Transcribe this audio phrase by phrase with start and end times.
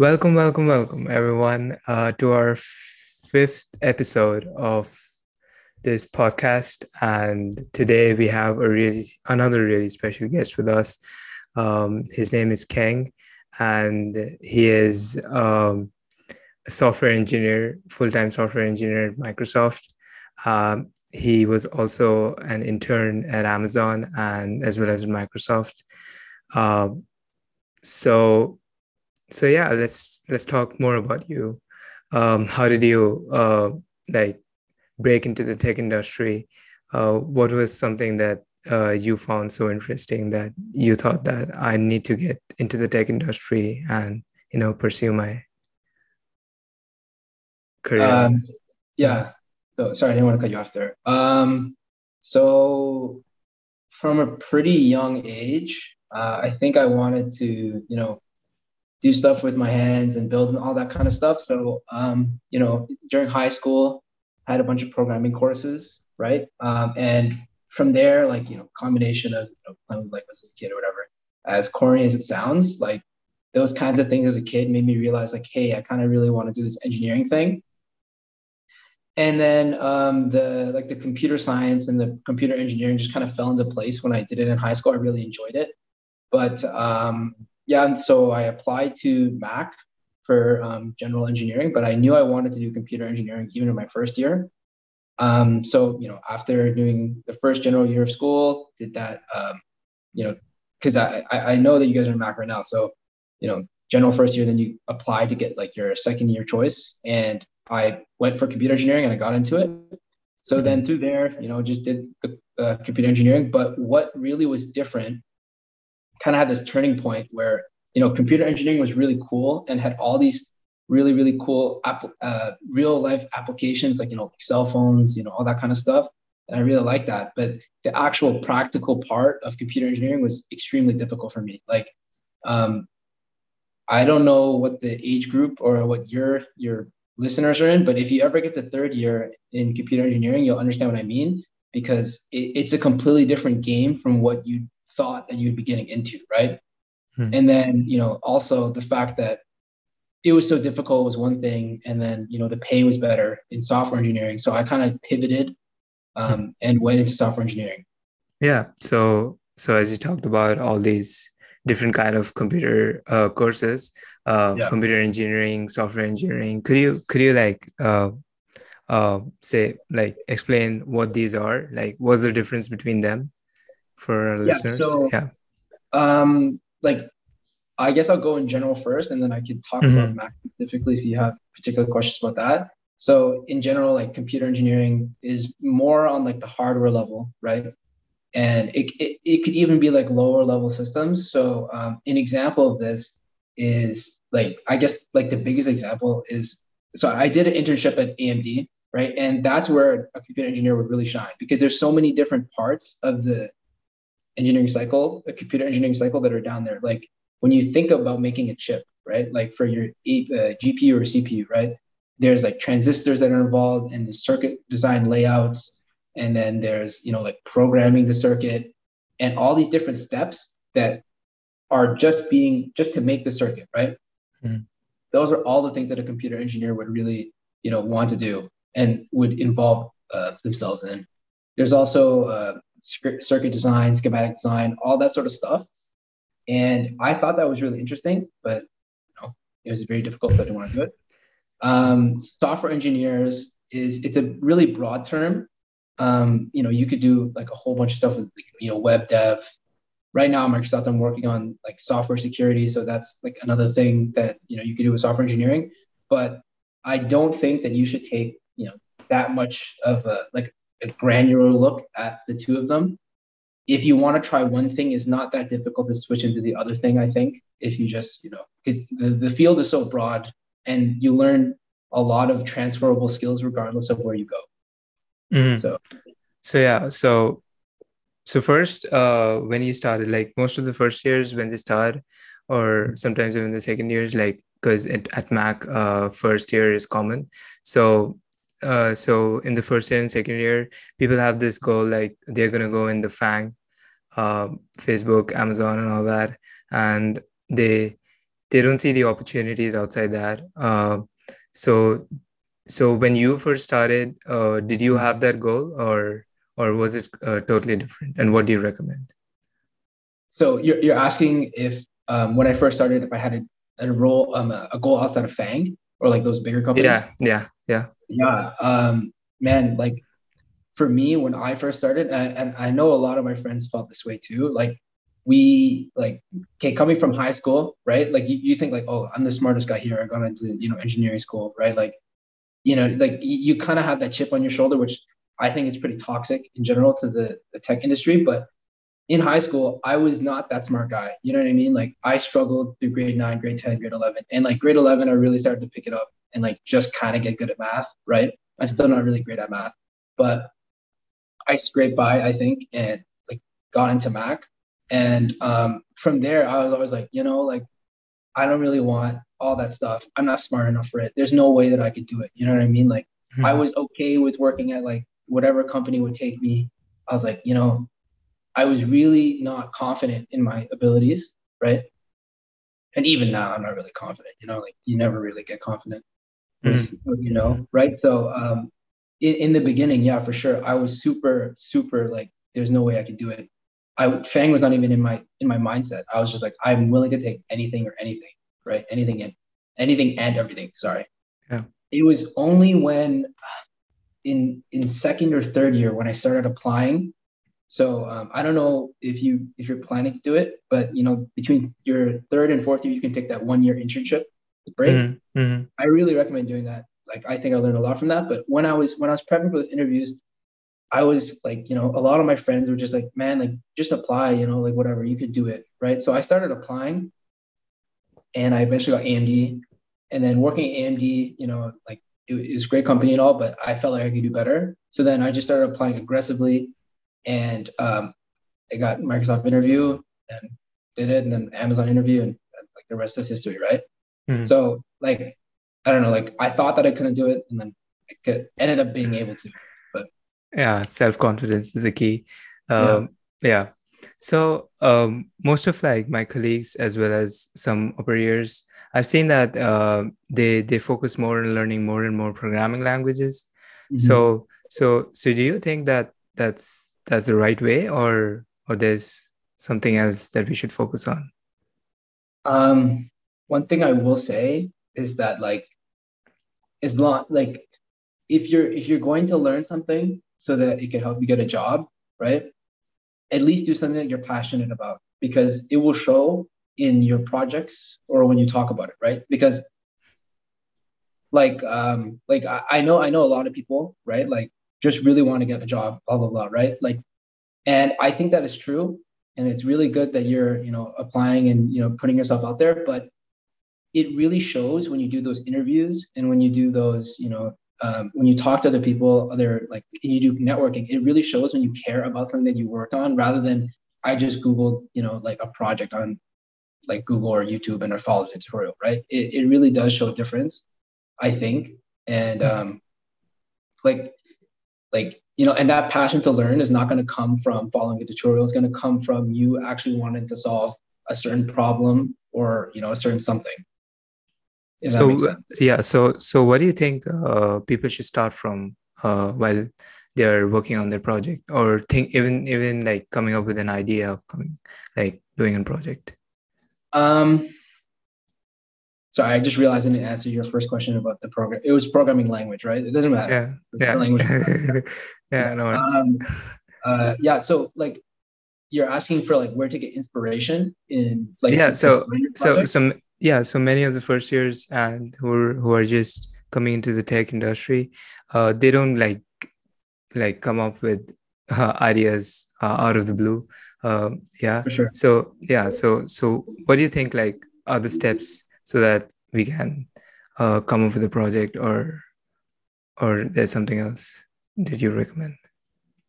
[0.00, 4.96] Welcome, welcome, welcome, everyone, uh, to our fifth episode of
[5.82, 6.84] this podcast.
[7.00, 11.00] And today we have a really another really special guest with us.
[11.56, 13.12] Um, his name is Keng,
[13.58, 15.90] and he is um,
[16.64, 19.94] a software engineer, full time software engineer at Microsoft.
[20.44, 25.82] Um, he was also an intern at Amazon and as well as Microsoft.
[26.54, 26.90] Uh,
[27.82, 28.60] so
[29.30, 31.60] so yeah let's let's talk more about you.
[32.12, 33.70] Um, how did you uh,
[34.08, 34.40] like
[34.98, 36.48] break into the tech industry?
[36.92, 41.76] Uh, what was something that uh, you found so interesting that you thought that i
[41.76, 44.22] need to get into the tech industry and
[44.52, 45.42] you know pursue my
[47.82, 48.02] career?
[48.02, 48.42] Um,
[48.96, 49.32] yeah.
[49.78, 50.96] So sorry i didn't want to cut you off there.
[51.06, 51.76] Um,
[52.20, 53.22] so
[53.90, 57.46] from a pretty young age uh, i think i wanted to
[57.88, 58.20] you know
[59.00, 61.40] do stuff with my hands and build and all that kind of stuff.
[61.40, 64.02] So, um, you know, during high school,
[64.46, 66.46] I had a bunch of programming courses, right?
[66.60, 70.44] Um, and from there, like, you know, combination of you know, playing with like as
[70.44, 71.08] a kid or whatever,
[71.46, 73.02] as corny as it sounds, like
[73.54, 76.10] those kinds of things as a kid made me realize like, hey, I kind of
[76.10, 77.62] really want to do this engineering thing.
[79.16, 83.34] And then um, the like the computer science and the computer engineering just kind of
[83.34, 84.92] fell into place when I did it in high school.
[84.92, 85.70] I really enjoyed it.
[86.30, 87.34] But um,
[87.68, 89.74] yeah, and so I applied to Mac
[90.24, 93.74] for um, general engineering, but I knew I wanted to do computer engineering even in
[93.74, 94.48] my first year.
[95.18, 99.60] Um, so you know, after doing the first general year of school, did that, um,
[100.14, 100.36] you know,
[100.80, 102.90] because I, I know that you guys are in Mac right now, so
[103.40, 106.98] you know, general first year, then you apply to get like your second year choice,
[107.04, 109.70] and I went for computer engineering and I got into it.
[110.42, 113.50] So then through there, you know, just did the uh, computer engineering.
[113.50, 115.20] But what really was different
[116.28, 119.80] kind of had this turning point where you know computer engineering was really cool and
[119.80, 120.44] had all these
[120.88, 121.80] really really cool
[122.20, 125.78] uh, real life applications like you know cell phones you know all that kind of
[125.78, 126.06] stuff.
[126.48, 127.32] And i really like that.
[127.34, 131.62] But the actual practical part of computer engineering was extremely difficult for me.
[131.66, 131.88] Like
[132.44, 132.86] um,
[133.88, 137.96] i don't know what the age group or what your your listeners are in but
[137.96, 141.42] if you ever get to third year in computer engineering you'll understand what i mean
[141.72, 145.88] because it, it's a completely different game from what you thought that you'd be getting
[145.88, 146.60] into, right?
[147.16, 147.30] Hmm.
[147.32, 149.40] And then, you know, also the fact that
[150.24, 153.40] it was so difficult was one thing, and then you know the pay was better
[153.50, 154.36] in software engineering.
[154.36, 155.54] So I kind of pivoted
[156.16, 156.46] um, hmm.
[156.60, 157.84] and went into software engineering.
[158.40, 158.66] Yeah.
[158.80, 161.30] So so as you talked about all these
[161.66, 163.92] different kind of computer uh, courses,
[164.26, 164.68] uh, yeah.
[164.68, 166.62] computer engineering, software engineering.
[166.62, 168.10] Could you could you like uh,
[168.88, 171.68] uh, say like explain what these are?
[171.70, 173.30] Like, what's the difference between them?
[173.98, 174.80] For our yeah, listeners?
[174.80, 175.28] So, yeah.
[175.92, 177.08] Um, like,
[177.78, 179.98] I guess I'll go in general first, and then I could talk mm-hmm.
[179.98, 182.70] about Mac specifically if you have particular questions about that.
[182.96, 187.66] So, in general, like computer engineering is more on like the hardware level, right?
[188.34, 191.30] And it, it, it could even be like lower level systems.
[191.30, 193.20] So, um, an example of this
[193.56, 196.62] is like, I guess like the biggest example is
[196.96, 199.14] so I did an internship at AMD, right?
[199.16, 202.96] And that's where a computer engineer would really shine because there's so many different parts
[203.02, 203.50] of the
[204.38, 206.78] engineering cycle, a computer engineering cycle that are down there.
[206.82, 207.06] Like
[207.40, 209.32] when you think about making a chip, right?
[209.32, 211.74] Like for your uh, GPU or CPU, right?
[212.18, 215.72] There's like transistors that are involved and the circuit design layouts.
[216.16, 218.74] And then there's, you know, like programming the circuit
[219.20, 221.02] and all these different steps that
[221.70, 223.96] are just being, just to make the circuit, right?
[224.44, 224.66] Mm.
[225.12, 227.32] Those are all the things that a computer engineer would really,
[227.62, 231.06] you know, want to do and would involve uh, themselves in.
[231.56, 235.66] There's also uh, circuit design, schematic design, all that sort of stuff.
[236.48, 239.34] And I thought that was really interesting, but you know,
[239.64, 240.92] it was very difficult, so I didn't want to do it.
[241.60, 245.48] Um, software engineers is it's a really broad term.
[245.98, 248.30] Um, you know, you could do like a whole bunch of stuff with
[248.60, 249.46] you know web dev.
[250.14, 254.38] Right now, Microsoft, I'm working on like software security, so that's like another thing that
[254.46, 255.70] you know you could do with software engineering.
[256.08, 256.40] But
[256.84, 258.74] I don't think that you should take you know
[259.08, 262.98] that much of a like a granular look at the two of them.
[263.66, 266.54] If you want to try one thing, it's not that difficult to switch into the
[266.54, 269.84] other thing, I think, if you just, you know, because the, the field is so
[269.84, 270.32] broad
[270.66, 271.54] and you learn
[271.92, 274.40] a lot of transferable skills regardless of where you go.
[275.32, 275.58] Mm-hmm.
[275.58, 275.78] So,
[276.42, 277.42] so yeah, so
[278.24, 282.00] so first, uh, when you started, like most of the first years when they start,
[282.48, 287.30] or sometimes even the second years, like because at Mac, uh, first year is common.
[287.62, 288.18] So
[288.62, 290.68] uh, so in the first year and second year,
[290.98, 293.54] people have this goal like they're gonna go in the FANG,
[294.16, 296.38] uh, Facebook, Amazon, and all that,
[296.70, 297.96] and they
[298.50, 300.42] they don't see the opportunities outside that.
[300.56, 301.00] Uh,
[301.52, 302.06] so
[302.68, 306.24] so when you first started uh, did you have that goal or
[306.56, 308.16] or was it uh, totally different?
[308.18, 309.12] And what do you recommend?
[310.32, 313.42] So you're, you're asking if um, when i first started if i had a,
[313.86, 316.84] a role um, a goal outside of fang or like those bigger companies?
[316.84, 320.02] Yeah yeah yeah yeah um man like
[320.76, 323.68] for me when i first started and, and i know a lot of my friends
[323.68, 324.78] felt this way too like
[325.28, 326.22] we like
[326.56, 328.10] okay coming from high school right?
[328.10, 330.70] Like you, you think like oh i'm the smartest guy here i got into you
[330.70, 331.76] know engineering school right?
[331.76, 331.94] Like
[332.64, 335.00] you know like you, you kind of have that chip on your shoulder which
[335.38, 338.46] i think is pretty toxic in general to the, the tech industry but
[339.08, 341.74] in high school i was not that smart guy you know what i mean?
[341.74, 345.12] Like i struggled through grade 9 grade 10 grade 11 and like grade 11 i
[345.12, 347.88] really started to pick it up and like just kind of get good at math
[348.06, 349.72] right i'm still not really great at math
[350.16, 350.50] but
[351.46, 353.40] i scraped by i think and like
[353.72, 354.44] got into mac
[354.90, 357.64] and um, from there, I was always like, you know, like
[358.34, 360.04] I don't really want all that stuff.
[360.16, 361.12] I'm not smart enough for it.
[361.16, 362.30] There's no way that I could do it.
[362.34, 362.88] You know what I mean?
[362.88, 363.44] Like mm-hmm.
[363.44, 366.70] I was okay with working at like whatever company would take me.
[367.08, 367.88] I was like, you know,
[368.56, 371.82] I was really not confident in my abilities, right?
[372.96, 374.34] And even now, I'm not really confident.
[374.40, 376.04] You know, like you never really get confident,
[376.64, 377.12] mm-hmm.
[377.20, 377.94] you know, right?
[378.02, 378.70] So, um,
[379.20, 382.98] in, in the beginning, yeah, for sure, I was super, super like, there's no way
[382.98, 383.48] I could do it.
[383.96, 386.04] I Fang was not even in my in my mindset.
[386.12, 388.30] I was just like, I'm willing to take anything or anything,
[388.64, 388.84] right?
[388.90, 389.32] Anything and
[389.76, 390.70] anything and everything.
[390.72, 391.06] Sorry.
[391.50, 391.62] Yeah.
[391.90, 393.26] It was only when
[394.24, 397.12] in in second or third year when I started applying.
[397.66, 401.02] So um, I don't know if you if you're planning to do it, but you
[401.02, 404.22] know between your third and fourth year, you can take that one year internship
[404.70, 404.94] break.
[404.94, 405.38] Mm-hmm.
[405.38, 405.64] Mm-hmm.
[405.78, 406.84] I really recommend doing that.
[407.06, 408.28] Like I think I learned a lot from that.
[408.28, 410.14] But when I was when I was prepping for those interviews,
[410.90, 413.50] I was like, you know, a lot of my friends were just like, man, like
[413.76, 415.66] just apply, you know, like whatever, you could do it.
[415.80, 416.02] Right.
[416.02, 417.12] So I started applying
[418.34, 419.60] and I eventually got AMD.
[420.10, 423.34] And then working at AMD, you know, like it, was a great company and all,
[423.34, 424.76] but I felt like I could do better.
[424.90, 426.70] So then I just started applying aggressively
[427.26, 428.14] and um,
[428.72, 430.00] I got Microsoft interview
[430.30, 430.50] and
[430.96, 432.36] did it and then Amazon interview and
[432.74, 433.82] like the rest is history, right?
[434.28, 434.44] Mm-hmm.
[434.44, 435.36] So like,
[435.84, 437.74] I don't know, like I thought that I couldn't do it and then
[438.10, 439.50] I could, ended up being able to
[439.92, 440.06] But
[440.54, 442.24] yeah self-confidence is the key
[442.68, 443.08] um,
[443.42, 443.48] yeah.
[443.48, 443.68] yeah
[444.20, 448.64] so um, most of like my colleagues as well as some operators
[448.94, 453.46] i've seen that uh, they they focus more on learning more and more programming languages
[453.90, 453.98] mm-hmm.
[453.98, 459.30] so so so do you think that that's that's the right way or or there's
[459.56, 461.30] something else that we should focus on
[462.44, 463.10] um
[463.48, 465.66] one thing i will say is that like
[466.82, 467.64] as long like
[468.28, 471.40] if you're if you're going to learn something so that it can help you get
[471.40, 471.86] a job,
[472.20, 472.46] right?
[473.30, 476.46] At least do something that you're passionate about because it will show
[476.76, 479.22] in your projects or when you talk about it, right?
[479.28, 479.60] Because
[481.32, 484.28] like um like I, I know I know a lot of people, right?
[484.28, 484.50] Like
[484.82, 486.76] just really want to get a job, blah blah blah, right?
[486.80, 487.00] Like
[487.66, 488.98] and I think that is true.
[489.36, 492.58] And it's really good that you're, you know, applying and you know putting yourself out
[492.58, 492.84] there.
[492.86, 493.08] But
[493.98, 497.52] it really shows when you do those interviews and when you do those, you know,
[497.82, 501.52] um, when you talk to other people, other like you do networking, it really shows
[501.52, 503.68] when you care about something that you worked on rather than
[504.04, 506.18] I just Googled, you know, like a project on
[506.86, 509.02] like Google or YouTube and I followed a tutorial, right?
[509.10, 510.64] It, it really does show a difference,
[511.20, 511.70] I think.
[512.06, 512.80] And um,
[513.84, 514.14] like,
[514.92, 518.00] like, you know, and that passion to learn is not going to come from following
[518.00, 518.44] a tutorial.
[518.44, 520.74] It's going to come from you actually wanting to solve
[521.08, 523.52] a certain problem or, you know, a certain something
[524.86, 525.16] so
[525.60, 529.66] yeah so so what do you think uh, people should start from uh, while
[530.14, 534.12] they're working on their project or think even even like coming up with an idea
[534.12, 534.58] of coming
[534.96, 536.16] like doing a project?
[536.92, 537.48] Um
[539.12, 541.88] sorry i just realized i didn't answer your first question about the program it was
[541.88, 542.84] programming language right?
[542.84, 543.58] It doesn't matter.
[543.72, 543.94] Yeah yeah.
[543.94, 544.26] language.
[545.32, 546.18] Yeah no um,
[546.84, 548.00] uh, yeah so like
[548.70, 553.42] you're asking for like where to get inspiration in like yeah so so some yeah
[553.42, 557.02] so many of the first years and who are, who are just coming into the
[557.02, 557.90] tech industry
[558.32, 559.22] uh, they don't like
[560.14, 561.14] like come up with
[561.50, 563.46] uh, ideas uh, out of the blue
[563.84, 564.90] um, yeah sure.
[564.92, 569.44] so yeah so so what do you think like are the steps so that we
[569.44, 569.86] can
[570.38, 572.00] uh, come up with a project or
[573.00, 574.24] or there's something else
[574.56, 575.34] that you recommend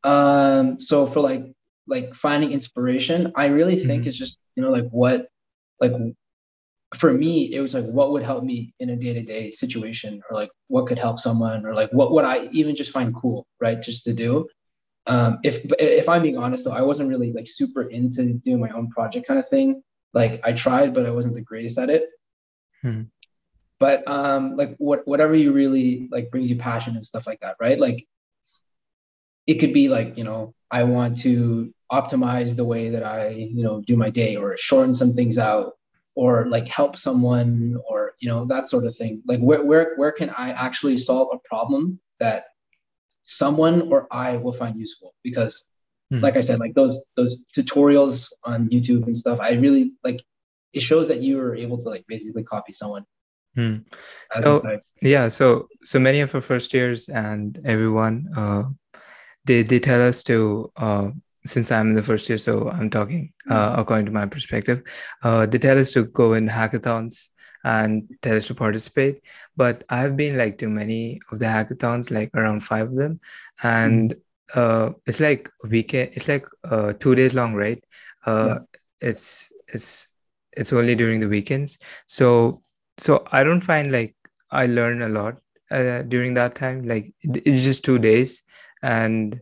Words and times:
um 0.04 0.80
so 0.80 1.06
for 1.06 1.20
like 1.20 1.44
like 1.88 2.14
finding 2.16 2.52
inspiration 2.52 3.32
i 3.36 3.48
really 3.48 3.78
think 3.78 4.02
mm-hmm. 4.02 4.10
it's 4.10 4.18
just 4.18 4.38
you 4.56 4.64
know 4.64 4.70
like 4.70 4.88
what 4.92 5.28
like 5.82 5.92
for 6.96 7.14
me, 7.14 7.54
it 7.54 7.60
was 7.60 7.74
like, 7.74 7.86
what 7.86 8.12
would 8.12 8.24
help 8.24 8.44
me 8.44 8.74
in 8.80 8.90
a 8.90 8.96
day 8.96 9.14
to 9.14 9.22
day 9.22 9.52
situation, 9.52 10.22
or 10.30 10.36
like 10.36 10.50
what 10.68 10.88
could 10.88 10.98
help 10.98 11.20
someone, 11.20 11.66
or 11.66 11.74
like 11.74 11.92
what 11.92 12.12
would 12.12 12.26
I 12.26 12.46
even 12.52 12.76
just 12.76 12.92
find 12.92 13.14
cool, 13.14 13.46
right, 13.60 13.82
just 13.82 14.06
to 14.06 14.14
do. 14.14 14.48
Um, 15.06 15.40
if 15.44 15.66
if 15.80 16.10
I'm 16.10 16.24
being 16.24 16.38
honest 16.38 16.66
though, 16.66 16.72
I 16.72 16.82
wasn't 16.82 17.10
really 17.10 17.32
like 17.32 17.48
super 17.48 17.84
into 17.84 18.34
doing 18.34 18.60
my 18.60 18.70
own 18.70 18.90
project 18.90 19.28
kind 19.28 19.40
of 19.40 19.48
thing. 19.50 19.82
Like 20.14 20.42
I 20.44 20.54
tried, 20.54 20.94
but 20.94 21.06
I 21.06 21.12
wasn't 21.12 21.36
the 21.36 21.42
greatest 21.42 21.78
at 21.78 21.90
it. 21.90 22.06
Hmm. 22.82 23.04
But 23.80 24.08
um, 24.08 24.56
like 24.56 24.76
what 24.78 25.08
whatever 25.08 25.36
you 25.36 25.54
really 25.54 26.10
like 26.12 26.32
brings 26.32 26.50
you 26.50 26.58
passion 26.58 26.96
and 26.96 27.04
stuff 27.04 27.28
like 27.28 27.40
that, 27.42 27.56
right? 27.60 27.80
Like 27.80 28.08
it 29.46 29.56
could 29.56 29.74
be 29.74 29.88
like 29.88 30.18
you 30.18 30.24
know 30.24 30.54
I 30.72 30.84
want 30.84 31.22
to 31.22 31.74
optimize 31.92 32.56
the 32.56 32.66
way 32.66 32.90
that 32.90 33.04
I 33.04 33.30
you 33.30 33.64
know 33.64 33.82
do 33.82 33.96
my 33.96 34.10
day 34.10 34.36
or 34.36 34.58
shorten 34.58 34.94
some 34.94 35.14
things 35.14 35.38
out 35.38 35.74
or 36.20 36.50
like 36.50 36.68
help 36.68 36.98
someone 36.98 37.80
or 37.88 38.12
you 38.20 38.28
know 38.28 38.44
that 38.46 38.68
sort 38.68 38.84
of 38.84 38.94
thing 38.98 39.22
like 39.26 39.40
where 39.40 39.64
where 39.64 39.94
where 39.96 40.12
can 40.12 40.30
i 40.32 40.52
actually 40.52 40.98
solve 40.98 41.30
a 41.32 41.40
problem 41.48 41.98
that 42.20 42.44
someone 43.24 43.90
or 43.90 44.06
i 44.12 44.36
will 44.36 44.52
find 44.52 44.76
useful 44.76 45.16
because 45.24 45.64
mm. 46.12 46.22
like 46.22 46.36
i 46.36 46.42
said 46.42 46.60
like 46.60 46.74
those 46.74 47.00
those 47.16 47.38
tutorials 47.56 48.28
on 48.44 48.68
youtube 48.68 49.06
and 49.06 49.16
stuff 49.16 49.40
i 49.40 49.52
really 49.52 49.94
like 50.04 50.20
it 50.74 50.82
shows 50.82 51.08
that 51.08 51.22
you 51.22 51.38
were 51.38 51.56
able 51.56 51.78
to 51.78 51.88
like 51.88 52.04
basically 52.10 52.44
copy 52.44 52.74
someone 52.74 53.06
mm. 53.58 53.82
so 54.34 54.62
yeah 55.02 55.30
so 55.30 55.70
so 55.84 56.00
many 56.00 56.20
of 56.20 56.36
our 56.36 56.42
first 56.42 56.74
years 56.74 57.08
and 57.08 57.62
everyone 57.64 58.28
uh 58.36 58.64
they 59.46 59.64
they 59.64 59.80
tell 59.80 60.02
us 60.02 60.22
to 60.22 60.70
uh 60.76 61.10
since 61.46 61.72
I'm 61.72 61.90
in 61.90 61.96
the 61.96 62.04
first 62.04 62.28
year, 62.30 62.38
so 62.38 62.70
I'm 62.70 62.90
talking 62.90 63.32
uh, 63.50 63.70
mm-hmm. 63.70 63.80
according 63.80 64.06
to 64.08 64.12
my 64.12 64.26
perspective. 64.26 64.84
Uh, 65.24 65.46
they 65.46 65.58
tell 65.58 65.78
us 65.78 65.92
to 65.92 66.06
go 66.06 66.34
in 66.34 66.48
hackathons 66.48 67.30
and 67.64 68.08
tell 68.22 68.36
us 68.36 68.48
to 68.48 68.56
participate, 68.56 69.22
but 69.58 69.84
I've 69.90 70.16
been 70.16 70.38
like 70.38 70.58
to 70.60 70.70
many 70.70 71.20
of 71.32 71.40
the 71.40 71.46
hackathons, 71.46 72.12
like 72.12 72.30
around 72.36 72.62
five 72.62 72.88
of 72.88 72.96
them, 72.96 73.20
and 73.64 74.14
mm-hmm. 74.56 74.60
uh, 74.60 74.94
it's 75.06 75.20
like 75.20 75.50
weekend. 75.64 76.12
It's 76.14 76.28
like 76.28 76.46
uh, 76.64 76.94
two 76.94 77.16
days 77.16 77.34
long, 77.34 77.54
right? 77.54 77.84
Uh, 78.26 78.48
yeah. 78.48 78.58
It's 79.02 79.52
it's 79.68 80.08
it's 80.54 80.74
only 80.74 80.96
during 80.96 81.20
the 81.20 81.30
weekends, 81.30 81.80
so 82.06 82.62
so 82.98 83.24
I 83.32 83.44
don't 83.44 83.62
find 83.62 83.92
like 83.92 84.16
I 84.52 84.66
learn 84.66 85.02
a 85.02 85.10
lot 85.10 85.38
uh, 85.72 86.02
during 86.04 86.34
that 86.34 86.56
time. 86.56 86.82
Like 86.82 87.14
it's 87.22 87.64
just 87.64 87.86
two 87.86 88.00
days, 88.00 88.44
and 88.82 89.40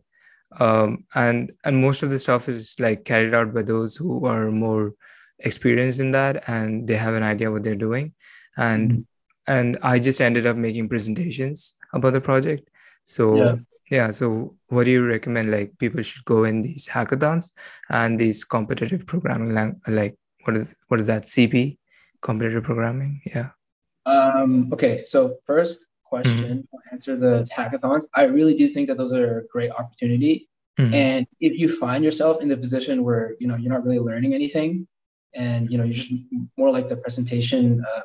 um, 0.60 1.06
and 1.16 1.52
and 1.64 1.82
most 1.82 2.04
of 2.04 2.10
the 2.10 2.20
stuff 2.20 2.48
is 2.48 2.80
like 2.80 3.06
carried 3.06 3.34
out 3.34 3.54
by 3.54 3.62
those 3.62 3.96
who 3.96 4.26
are 4.26 4.52
more 4.52 4.94
experienced 5.40 6.00
in 6.00 6.12
that 6.12 6.44
and 6.48 6.88
they 6.88 6.96
have 6.96 7.14
an 7.14 7.24
idea 7.24 7.52
what 7.52 7.64
they're 7.64 7.76
doing 7.76 8.14
and 8.58 8.92
mm-hmm. 8.92 9.02
and 9.48 9.78
i 9.84 10.00
just 10.00 10.20
ended 10.20 10.46
up 10.48 10.56
making 10.56 10.90
presentations 10.90 11.76
about 11.94 12.14
the 12.14 12.22
project 12.22 12.70
so 13.04 13.36
yeah. 13.36 13.56
yeah 13.92 14.12
so 14.12 14.56
what 14.70 14.86
do 14.86 14.92
you 14.92 15.06
recommend 15.06 15.52
like 15.52 15.78
people 15.78 16.02
should 16.02 16.26
go 16.26 16.44
in 16.44 16.62
these 16.62 16.88
hackathons 16.88 17.52
and 17.90 18.20
these 18.20 18.44
competitive 18.44 19.06
programming 19.06 19.54
lang- 19.54 19.80
like 19.88 20.16
what 20.46 20.56
is 20.56 20.76
what 20.88 21.00
is 21.00 21.08
that 21.08 21.24
cp 21.24 21.78
competitive 22.22 22.64
programming 22.64 23.22
yeah 23.26 23.50
um 24.08 24.70
okay 24.74 24.98
so 24.98 25.36
first 25.46 25.87
question 26.10 26.44
mm-hmm. 26.44 26.94
answer 26.94 27.16
the 27.16 27.48
hackathons. 27.56 28.04
I 28.14 28.24
really 28.24 28.56
do 28.56 28.68
think 28.70 28.88
that 28.88 28.98
those 28.98 29.14
are 29.14 29.40
a 29.40 29.48
great 29.48 29.72
opportunity. 29.72 30.50
Mm-hmm. 30.80 30.94
And 30.94 31.28
if 31.40 31.58
you 31.60 31.76
find 31.76 32.04
yourself 32.04 32.42
in 32.42 32.48
the 32.48 32.58
position 32.58 33.04
where 33.04 33.36
you 33.40 33.48
know 33.48 33.56
you're 33.56 33.72
not 33.72 33.84
really 33.84 34.00
learning 34.00 34.34
anything, 34.34 34.88
and 35.34 35.70
you 35.70 35.78
know 35.78 35.84
you're 35.84 35.94
just 35.94 36.12
more 36.58 36.72
like 36.72 36.90
the 36.90 36.98
presentation 36.98 37.84
uh, 37.96 38.02